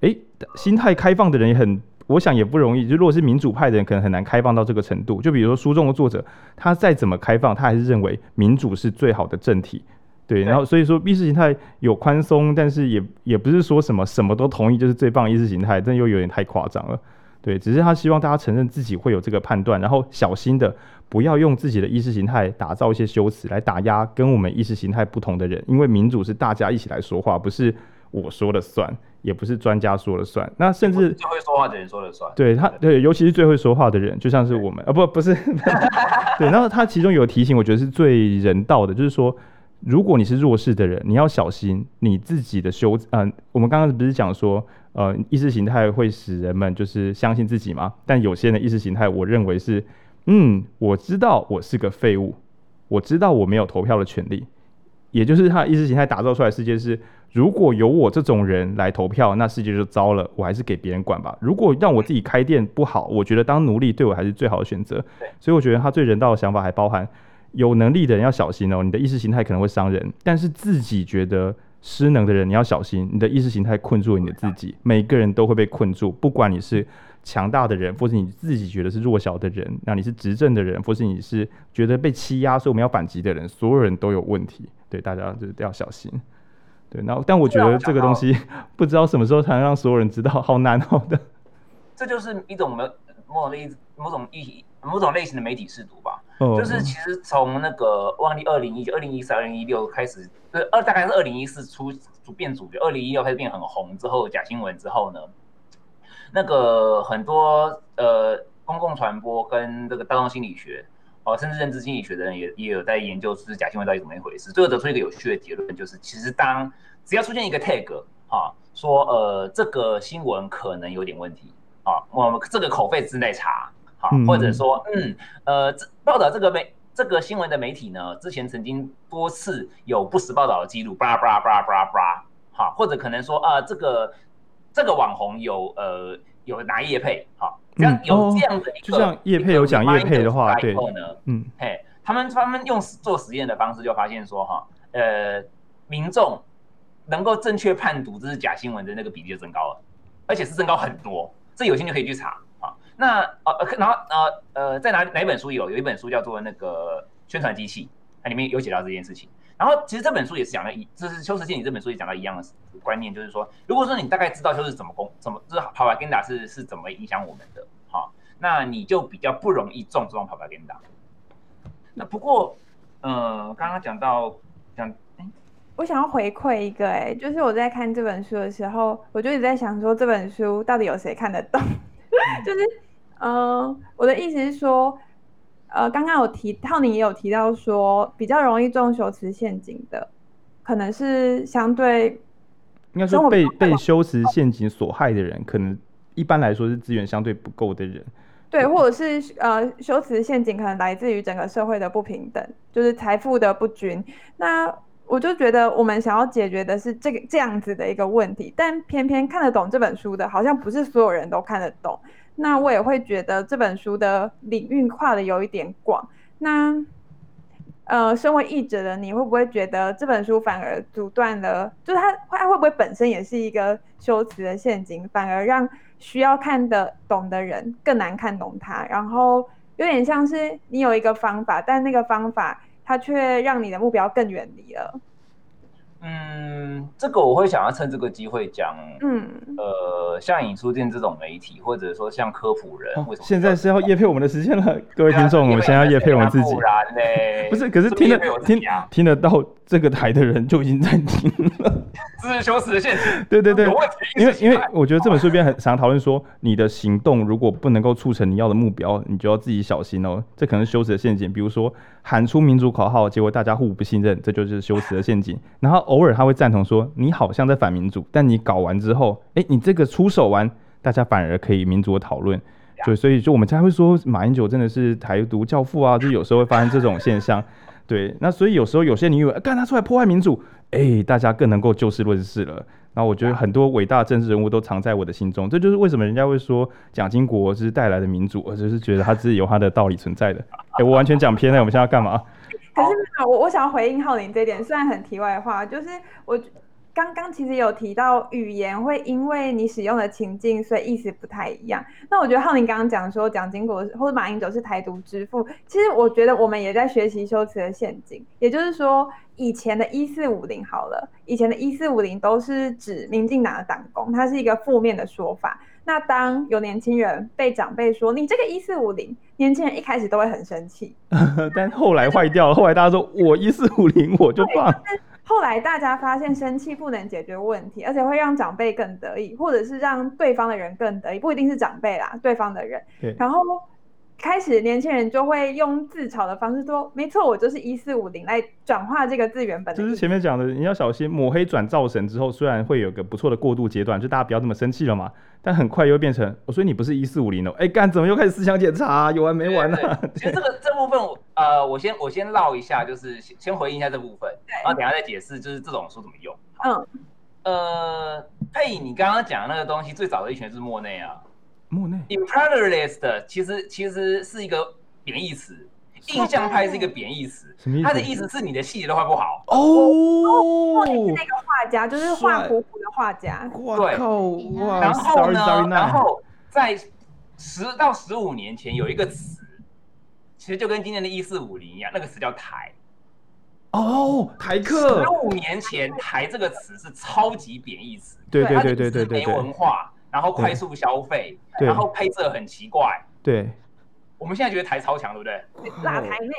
[0.00, 0.16] 哎，
[0.54, 2.88] 心态开放的人也很，我想也不容易。
[2.88, 5.20] 就如果是民主派的人，可能很难开放到这个程度。
[5.20, 6.24] 就比如说书中的作者，
[6.56, 9.84] 他再怎么开放，他还是认为民主是最好的政体。
[10.30, 16.96] 对，然后所以说意识形态有宽松，但是也也不是说什么什么都同意就是最棒意识形态，但又有点太夸张了。
[17.42, 20.72] 对，只是他希望大家承认自己会有这个判断，然后小心的
[21.08, 27.74] 不要用自己的意识形态打造一些修辞来打压跟我们意识形态不同的人，因为民主是大家一起来说话，不是
[28.12, 28.88] 我说了算，
[29.22, 30.48] 也不是专家说了算。
[30.58, 32.30] 那甚至最会说话的人说了算。
[32.36, 35.34] 对他，对，尤其是最会说话的人，就像是我们啊，不，不是。
[36.38, 39.36] 对，然后他其中有提醒，我觉得是最人道的，就是说。
[39.80, 42.98] 如果你是弱势的人，你要小心你自己的修。
[43.10, 47.92] 嗯、呃，我们刚刚不是讲说，呃，意识形态会使人们就是相信自己吗？
[48.04, 49.82] 但有些人的意识形态，我认为是，
[50.26, 52.34] 嗯，我知道我是个废物，
[52.88, 54.44] 我知道我没有投票的权利，
[55.12, 57.00] 也就是他的意识形态打造出来的世界是，
[57.32, 61.34] 如果有我这种人来投票，那世界就糟了，我还是给别人管吧。
[61.40, 65.02] 如果让我自己开店不好，我觉得当奴隶对我还是最好的选择。
[65.40, 67.08] 所以我觉得他最人道的想法还包含。
[67.52, 70.12] 有能力的人要小心哦，你的意识形态可能会伤人。
[70.22, 74.74] 但是自己觉得失能的人，你要小心，你的意识形态困住了你的自己。
[74.82, 76.86] 每个人都会被困住，不管你是
[77.22, 84.68] 强大的人，或是你自己觉得是弱小的人，那你是执政的人，或是你是觉得被欺压，所以我们要反击的人，所有人都有问题。
[84.88, 86.10] 对，大家就是要小心。
[86.88, 88.36] 对，然后但我觉得这个东西
[88.74, 91.18] 不知道什么时候才能让所有人知道，好难哦的。
[91.94, 92.84] 这就是一种某
[93.28, 96.22] 某种意某种意某种类型的媒体试读吧。
[96.38, 101.92] 就是其实从那个万历二零一九、二零一四、二零一六开始，对，二大概是二零一四出
[102.24, 105.20] 主变主角，二零一六开始变很红之后，假新闻之后呢，
[106.32, 110.82] 那个很多呃公共传播跟这个大众心理学
[111.24, 114.50] 哦，甚至认知心理学的人也也有在研究，就是假新闻到底怎么一回事。
[114.50, 116.72] 最后得出一个有趣的结论，就是其实当
[117.04, 121.52] 只要出现一个 tag 啊，说呃这个新闻可能有点问题
[121.82, 123.70] 啊，我们这个口费之内查。
[124.00, 134.14] 好，或者说，嗯，呃，这报道这个媒这个新闻的媒体呢，之前曾经多次有不实报道的记录，巴拉巴拉巴拉巴拉巴拉，好，或者可能说，啊、呃，这个
[134.72, 140.74] 这个网红有呃有拿叶配，好，这样有这样的一个，就像叶配有讲叶配的话，对，
[141.26, 145.44] 嗯，嘿，他们他们用做实验的方式就发现说，哈，呃，
[145.88, 146.40] 民众
[147.04, 149.80] 能够正确判读这是假新闻的那个比例就增高了，
[150.26, 152.38] 而且是增高很多，这有兴趣可以去查。
[153.00, 157.88] 那呃，然后呃呃，在哪哪本书有有一本书叫做那个宣传机器，
[158.22, 159.26] 它里面有写到这件事情。
[159.56, 162.44] 然后其实这本书也是讲了一，就是修辞陷阱这本书也讲到一样的
[162.82, 170.76] 观念，就是说，如果说你大概知道就是怎么攻怎么就是 propaganda 是是怎么影响我们的，好，那你就比较不容易中这种 propaganda。
[171.94, 172.54] 那不过，
[173.00, 174.34] 呃，刚刚讲到
[174.76, 174.92] 讲，
[175.76, 181.58] 我想要回馈一个、哎，就是我在看这本书的时候，我就一直在想说，这本书到底有谁看得懂？
[182.44, 182.60] 就是。
[183.20, 184.98] 嗯、呃，我的意思是说，
[185.68, 190.08] 呃，刚刚有提，浩宁也有提到说，比较容易中修辞陷阱的，
[190.62, 192.20] 可能是相对，
[192.94, 195.78] 应该说被被修辞陷阱所害的人，可能
[196.14, 198.04] 一般来说是资源相对不够的人，
[198.48, 204.02] 对，或者是呃，修辞陷阱可能来自于整个社会的不平等，就是财富的不均。
[204.36, 204.74] 那
[205.06, 211.98] 我就觉得，我们想要解决的是这个这样子的一个问题，但偏偏看得懂这本书的，好像不是所有人都看得懂。
[212.40, 216.08] 那我也会觉得这本书的领域跨的有一点广。
[216.38, 216.74] 那，
[217.84, 221.70] 呃，身为译者的你会不会觉得这本书反而阻断了？
[221.84, 225.68] 就是它，它会不会本身也是一个修辞的陷阱，反而让
[225.98, 228.86] 需要看得懂的人更难看懂它？
[228.86, 235.00] 然后有点像是你有一个方法，但那个方法它却让你的目标更远离了。
[236.00, 236.49] 嗯，
[237.00, 239.26] 这个我会想要趁这个机会讲，嗯，
[239.56, 244.76] 呃，像影书店这种媒体，或者说像科普人，为什么现在是要业配我们的时间了？
[244.94, 247.00] 各位听众，我们先要业配我们自己，不然呢？
[247.48, 251.72] 不是，可是听得听听得到这个台的人就已经在听了，
[252.20, 253.24] 这是修辞的陷阱。
[253.28, 253.66] 对对对，
[254.16, 260.20] 因为因为我觉得这本书里边很常讨论说，你的行动如果不能够促成你要的目标，你就要自己小心哦。
[260.36, 265.38] 这可能是修辞的陷阱，比如说喊出民主口号，结果大家互不信任，这就是修辞的陷阱。
[265.60, 270.50] 然后偶尔他会赞同说，你好像在反民主，但你搞完之后，哎，你这个出手完，
[270.82, 272.40] 大家反而可以民主的讨论。
[272.84, 277.40] 对，所以就我们才会说马英九真的是台独教父啊，就有时候会发生这种现象。
[277.90, 282.54] 对，那所以有时候有些你以为，干他出来破坏民主，哎，大家更能够就事论事了。
[282.94, 290.40] 然后我觉得很多伟大的政治人物都藏在我的心中，这就是为什么人家会说蒋经国是带来的民主，我就是觉得他自己有他的道理存在的。
[290.78, 292.22] 哎，我完全讲偏了，我们现在要干嘛？
[292.76, 292.88] 可是
[293.26, 295.88] 我我想要回应浩林这点，虽然很题外话，就是
[296.26, 296.38] 我。
[296.92, 301.84] 刚刚其实有提到语言会因为你使用的情境，所以意思不太一样。
[302.10, 308.24] 那我觉得浩宁刚刚讲说蒋经国或者马英九是台独之父，其实我觉得我们也在学习修辞的陷阱。
[308.38, 315.60] 也就是说，以前的一四五零好了，以前的一四五零都是指民进党的党工，它是一个负面的说法。
[315.84, 320.94] 那当有年轻人被长辈说你这个一四五零，年轻人一开始都会很生气，
[321.54, 324.72] 但后来坏掉了，后来大家说我一四五零我就放。
[325.30, 332.82] 后来大家发现生气不能解决问题，而且会让长辈更得意，或者是让对方的人更得意，不一定是长辈啦，对方的人。
[333.00, 333.14] 对。
[333.16, 333.40] 然后
[334.20, 345.10] 开始年轻人就会用自嘲的方式说：“没错，我就是一四五零来转化这个字原本的。”就是前面讲的，你要小心抹黑转造神之后，虽然会有个不错的过渡阶段，就大家不要那么生气了嘛。
[345.42, 349.12] 但很快又会变成，我说你不是一四五零哦，哎干，怎么又开始思想检查啊？
[349.16, 349.78] 有完没完呢？
[350.14, 356.36] 其实这个这部分我呃，我先我先唠一下，就是先回应一下这部分，然后等下再解释，就是这种书怎么用。
[356.62, 356.86] 嗯，
[357.44, 361.16] 呃，佩，你刚刚讲的那个东西，最早的一群是莫内啊，
[361.70, 365.56] 莫内，imperialist 其实其实是一个贬义词。
[366.06, 367.86] 印象派是一个贬义词，什么意思？
[367.86, 370.86] 他的意思是你的细节都画不好哦。
[370.86, 373.46] 是，那个画家就是画虎虎的画家。
[373.52, 373.90] 对，
[374.80, 375.68] 然后呢？
[375.68, 376.74] 然后在
[377.36, 379.42] 十到十五年前有一个词，
[380.38, 382.72] 其实就跟今天的一四五零一样，那个词叫台。
[383.72, 385.04] 哦，台客。
[385.04, 388.16] 十五年前，台这个词是超级贬义词。
[388.30, 389.26] 对对对对对对。
[389.26, 393.02] 没文化，然后快速消费，然后配色很奇怪。
[393.22, 393.50] 对。
[394.18, 395.72] 我们现在觉得台超强，对不对？
[395.82, 396.34] 辣台妹，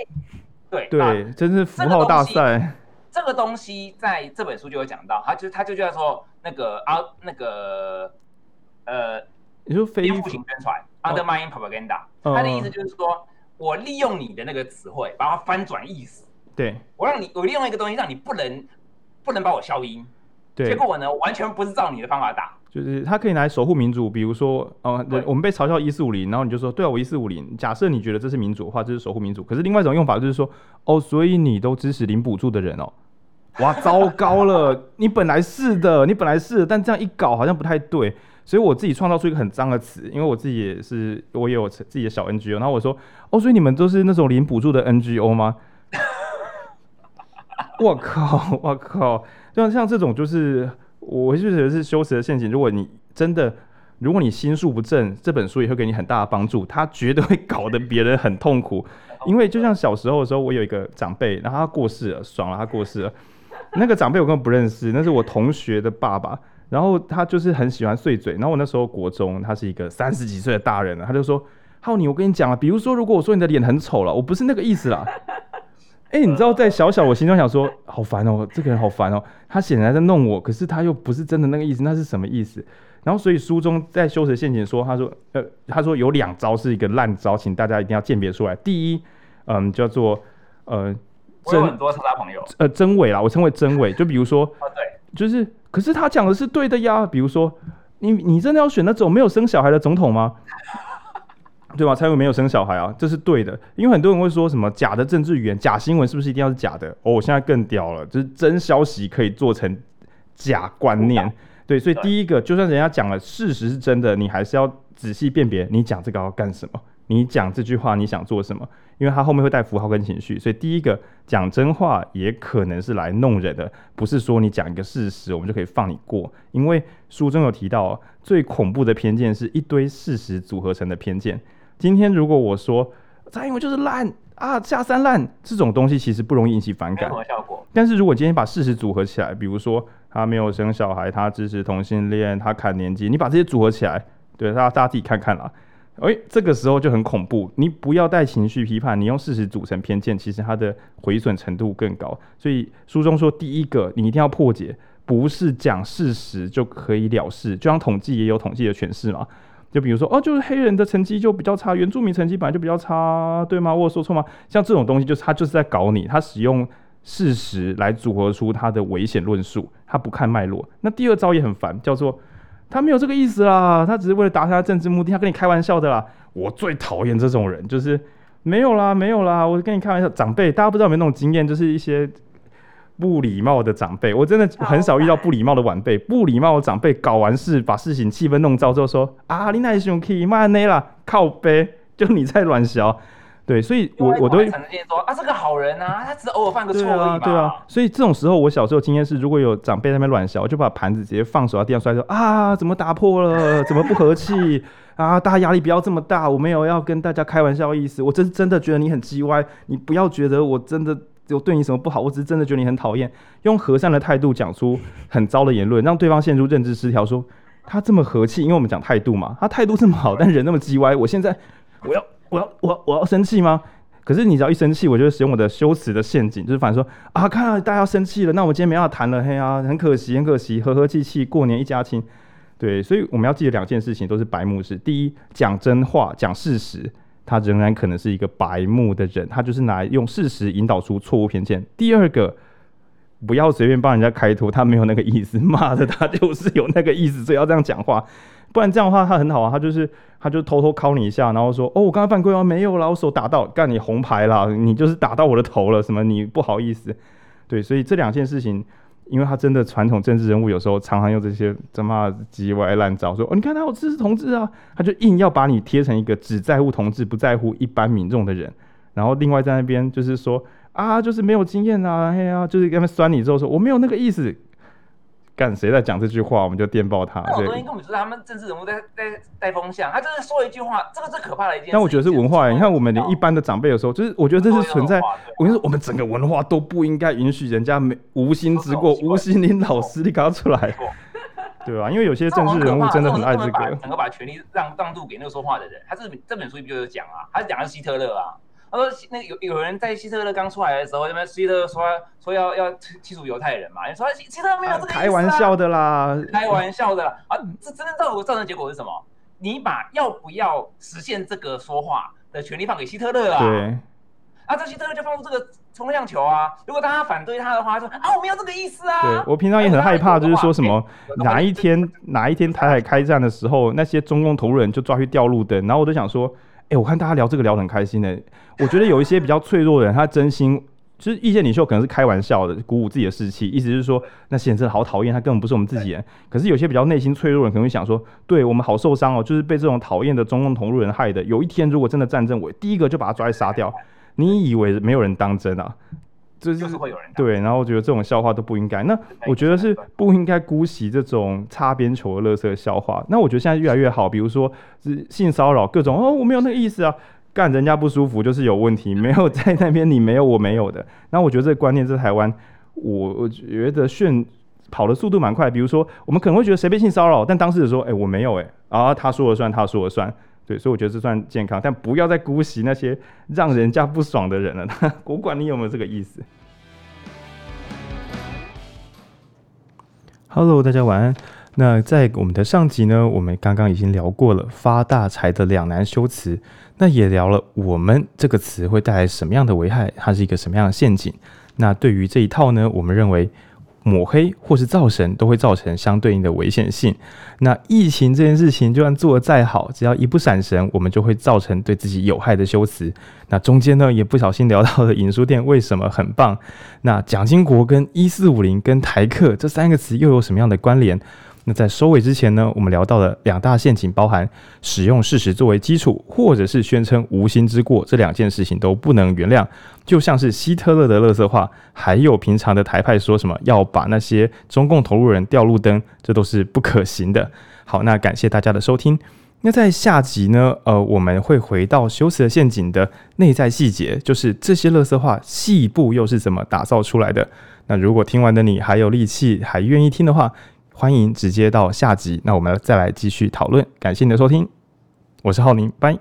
[0.70, 2.72] 对对，真是符号大赛。
[3.10, 8.14] 这个东西在这本书就有讲到，他就他就叫做那个啊那个
[8.86, 9.20] 呃，
[9.66, 12.02] 你说非颠覆型宣传，undermining propaganda。
[12.24, 16.24] 他的意思就是说，我利用你的那个词汇，把它翻转意思。
[16.56, 18.68] 对，我让你，我利用一个东西，让你不能
[19.24, 20.06] 不能把我消音。
[20.54, 22.56] 对，结果我呢，完全不是照你的方法打。
[22.72, 27.58] 就是他可以拿来守护民主，比如说，哦，我们被嘲笑一四五零，然后你就说，对啊，我一四五零。
[27.58, 29.44] 假设你觉得这是民主的话，这是守护民主。
[29.44, 30.50] 可是另外一种用法就是说，
[30.86, 32.94] 哦，所以你都支持零补助的人哦，
[33.60, 38.16] 哇， 糟糕了，你本来是的，你本来是的，但这样一搞好像不太对，
[38.46, 42.96] 所以我自己创造出一个很脏的词，因为我自己也是，我也有自己的小 NGO，然后我说，
[43.32, 45.58] 哦，所以你们都是那种零补助的 NGO 吗？
[47.82, 50.70] 我靠，我靠，像像这种就是。
[51.02, 52.50] 我就觉得是修辞的陷阱。
[52.50, 53.54] 如果你真的，
[54.00, 56.66] 如果你心术不正，这本书也会给你很大的帮助。
[56.66, 58.86] 他绝对会搞得别人很痛苦，
[59.28, 63.14] 因为就像小时候的时候，我有一个长辈，然后他过世了，爽了，他过世了。
[63.74, 66.40] 那个长辈我根本不认识，那是我同学的爸爸。
[66.70, 68.34] 然后他就是很喜欢碎嘴。
[68.34, 71.44] 然后我那时候国中，他是一个三十几岁的大人了，他就说
[71.82, 75.06] ：“浩宁，我跟你讲啊，比如说，如果我说你的脸很丑了，我不是那个意思啦。”
[76.12, 82.64] 哎、欸，你知道在小小我心中想说，好烦哦，这个人好烦哦，他显然在弄我，可是他又不是真的那个意思，那是什么意思？
[83.04, 88.54] 然后所以书中在修辞陷阱说，他说，呃，他说有两招是一个烂招，请大家一定要鉴别出来。
[88.58, 89.02] 第一，
[89.46, 90.22] 嗯，叫做
[90.66, 90.94] 呃，
[91.46, 93.94] 真很多是他朋友，呃，真伪啦，我称为真伪。
[93.94, 94.84] 就比如说， 啊对，
[95.16, 97.06] 就是，可是他讲的是对的呀。
[97.06, 97.50] 比如说，
[98.00, 100.34] 你你真的要选那种没有生小孩的总统吗？
[101.78, 101.96] 对吧？
[101.96, 103.58] 蔡英文没有生小孩啊，这是对的。
[103.76, 106.90] 因为很多人会说什么假的政治语言、假新闻是不是一定要是假的？
[107.04, 109.78] 哦，我现在更屌了，就是真消息可以做成
[110.36, 111.32] 假观念。
[111.66, 116.82] 对，所以第一个，就算人家讲了事实是真的，你还是要仔细辨别，你讲这个要干什么？
[117.08, 118.68] 你讲这句话你想做什么？
[118.98, 120.40] 因为它后面会带符号跟情绪。
[120.40, 126.32] 所以第一个，讲真话也可能是来弄人的，不是说你讲一个事实，我们就可以放你过。
[126.52, 131.40] 因为书中有提到，最恐怖的偏见是一堆事实组合成的偏见。
[131.82, 132.94] 今天如果我说
[133.32, 137.10] 蔡英文就是烂啊，下三滥这种东西其实不容易引起反感。
[137.74, 144.06] 但是如果今天把事实组合起来，比如说他没有生小孩，他支持同性恋，他砍年纪，你把这些组合起来，
[144.38, 145.52] 对，大家大家自己看看啦。
[146.02, 147.50] 诶，这个时候就很恐怖。
[147.56, 152.16] 你不要带情绪批判，你用事实组成偏见，其实它的毁损程度更高。
[152.38, 157.58] 所以书中说，第一个你一定要破解，不是讲事实就可以了事。
[157.58, 159.28] 就像统计也有统计的诠释嘛。
[159.72, 163.74] 就比如说哦，就是黑人的成绩就比较差，原住民成绩本来就比较差，对吗？
[163.74, 164.24] 我有说错吗？
[164.50, 166.68] 像这种东西，就是他就是在搞你，他使用
[167.04, 170.68] 事实来组合出他的危险论述，他不看脉络。
[170.82, 172.20] 那第二招也很烦，叫做
[172.70, 176.06] 他没有这个意思啦，他只是为了达成他政治目的，他跟你开玩笑的啦。
[176.34, 178.00] 我最讨厌这种人，就是
[178.44, 180.08] 没有啦，没有啦，我跟你开玩笑。
[180.10, 182.10] 长辈，大家不知道有没有那种经验，就是一些
[183.02, 185.98] 不礼貌的长辈，我真的很少遇到不礼貌的晚辈。
[185.98, 192.96] 不礼貌的长辈搞完事，把事情气氛弄糟之后说啊，你那兄弟妈内啦，靠背，就你在乱笑。
[193.44, 194.56] 对，所以我我都会说
[195.08, 197.20] 啊，这个好人啊，他只是偶尔犯个错而已嘛。
[197.20, 203.64] 对啊，对啊，所以这种时候，我小时候经验是，如果有长辈在那边乱笑，我就把盘子直接放手到地上摔，说啊，怎么打破了？
[203.64, 204.64] 怎么不和气？
[204.96, 210.96] 啊，大家压力不要这么大，我没有要跟大家开玩笑的意思，我真真的觉得你很叽歪，你不要觉得我真的
[211.32, 213.12] 有对你什么不好，我只是真的觉得你很讨厌，
[213.42, 217.26] 用和善的态度讲出很糟的言论，让对方陷入认知失调，说
[217.66, 221.36] 他这么和气，因为我们讲态度嘛，他态度这么好，但人那么叽歪，我现在
[221.84, 222.04] 我要。
[222.32, 223.62] 我要我我要生气吗？
[224.06, 232.02] 可是你只要一生气，我就使用我的修辞的陷阱，就是反说啊，看到大家生气了，那我今天没办法谈了，嘿啊，很可惜，很可惜，和和气气过年一家亲，
[232.58, 234.78] 对，所以我们要记得两件事情都是白目事。
[234.78, 236.90] 第一，讲真话，讲事实，
[237.26, 241.64] 他仍然可能是一个白目的人，他就是拿用事实引导出错误偏见。
[241.78, 242.36] 第二个，
[243.26, 248.04] 不要随便帮人家开脱，他没有那个意思，骂的他就是有那个意思，所以要这样讲话。
[248.54, 252.44] 不然这样的话，他很好啊，他就是他就偷偷敲你一下，然后说哦，我刚刚犯规吗？
[252.44, 256.94] 没有啦，我手打到，干你红牌啦，你就是打到我的头了，什么你不好意思？
[257.48, 258.64] 对，所以这两件事情，
[259.12, 268.52] 因为他真的传统政治人物有时候常常用这些他妈叽歪烂招，说哦，你看他有支持同志啊，他就硬要把你贴成一个只在乎同志不在乎一般民众的人，
[268.94, 270.42] 然后另外在那边就是说
[270.72, 274.34] 啊，就是没有经验啊，嘿啊，就是跟他们酸你之后说我没有那个意思。
[275.42, 277.20] 干谁在讲这句话，我们就电报他。
[277.36, 281.72] 这种东西根本就是他们政治人物在在带风向，他就是说一句话，这个是可怕的一件事。
[281.72, 285.02] 但我觉得是文化，你看我们连一般的长辈有时候，就是我觉得这是存在。
[285.40, 290.76] 我跟你说，我们整个文化都不应该允许人家没无心之过，无心领老师你搞出来，
[291.66, 291.90] 对吧？
[291.90, 295.82] 因为有些政治人物真的很爱这个，整个把权力让让渡给那个说话的人。
[295.90, 298.38] 他这这本书不就有讲啊，他讲的是希特勒啊。
[298.72, 301.84] 他说：“那有有人在希特勒刚出来的时候，那边希特勒说
[302.24, 303.90] 说要要剔除犹太人嘛？
[303.90, 305.02] 你说希特勒没有这个意思啊？
[305.02, 307.18] 开玩笑的啦， 开玩笑的啦！
[307.28, 308.90] 啊，这真正造成造成结果是什么？
[309.40, 313.40] 你把要不要实现这个说话的权利放给希特勒啊？
[313.40, 313.78] 对，
[314.46, 316.54] 啊，这希特勒就放出这个冲量球啊！
[316.66, 319.02] 如果大家反对他的话，说啊，我没有这个意思啊！
[319.02, 320.82] 对，我平常也很害怕，就是说什么
[321.18, 326.34] 哪一天哪一天台海开战的时候，那些中共投入人就抓去吊路灯，然后我就想说。”
[326.72, 328.18] 哎、欸，我看大家聊这个聊得很开心呢。
[328.60, 330.58] 我觉得有一些比较脆弱的人，他真心
[330.98, 336.02] 就是意见领袖，可能是开玩笑的，鼓舞自己的士气，意思是说那些人真的好讨厌，他根本不是我们自己人。
[336.30, 341.22] 可是有些比较内心脆弱的人，可能会想说，对我们好受伤哦，就是被这种讨厌的中共同路人害的。
[341.26, 343.74] 有一天如果真的战争，我第一个就把他抓来杀掉。
[344.16, 345.76] 你以为没有人当真啊？
[346.42, 348.82] 就是、就是会有人对，然后我觉得这种笑话都不应该。
[348.84, 353.06] 那我觉得是不应该姑息这种擦边球的乐色笑话。
[353.08, 354.52] 那我觉得现在越来越好，比如说
[354.84, 356.94] 是性骚扰各种哦，我没有那个意思啊，
[357.32, 360.84] 干人家不舒服就是有问题，没有在那边你没有我没有的。
[361.12, 362.34] 那我觉得这个观念在台湾，
[362.74, 364.26] 我我觉得炫
[364.72, 365.50] 跑的速度蛮快。
[365.52, 370.12] 比如说我们可能会觉得谁被性骚扰，但当事人说哎、欸、我没有哎、欸，啊他说了算，他说了算。
[370.52, 372.98] 对，所以我觉得这算健康，但不要再姑息那些
[373.28, 374.68] 让人家不爽的人了。
[375.06, 376.22] 我管你有没有这个意思。
[380.28, 381.16] Hello，大家晚安。
[381.56, 386.38] 那在我们的上集呢，我们刚刚已经聊过了发大财的两难修辞，
[386.80, 391.14] 那也聊了我们这个词会带来什么样的危害，它是一个什么样的陷阱。
[391.56, 393.30] 那对于这一套呢，我们认为。
[393.84, 396.96] 抹黑或是造神都会造成相对应的危险性。
[397.40, 402.94] 那疫情这件事情，就算做得再好，只要一不闪神，我们就会造成对自己有害的修辞。
[403.30, 406.38] 那中间呢，也不小心聊到了影书店为什么很棒。
[406.82, 411.00] 那蒋经国跟一四五零跟台客这三个词又有什么样的关联？
[411.46, 414.30] 那在收尾之前呢，我们聊到了两大陷阱，包含
[414.62, 419.46] 使用事实作为基础，或者是宣称无心之过，这两件事情都不能原谅。
[419.84, 427.32] 就像是希特勒的垃圾话，还有平常的台派说什么要把那些中共投入人吊路灯，这都是不可行的。
[427.66, 428.98] 好，那感谢大家的收听。
[429.42, 437.28] 那在下集呢，呃，我们会回到修辞的陷阱的内在细节，就是这些垃圾话细部又是怎么打造出来的。
[437.66, 440.32] 那如果听完的你还有力气，还愿意听的话，
[440.82, 443.64] 欢迎直接到下集，那我们再来继续讨论。
[443.80, 444.50] 感谢你的收听，
[445.22, 445.96] 我是浩宁，拜。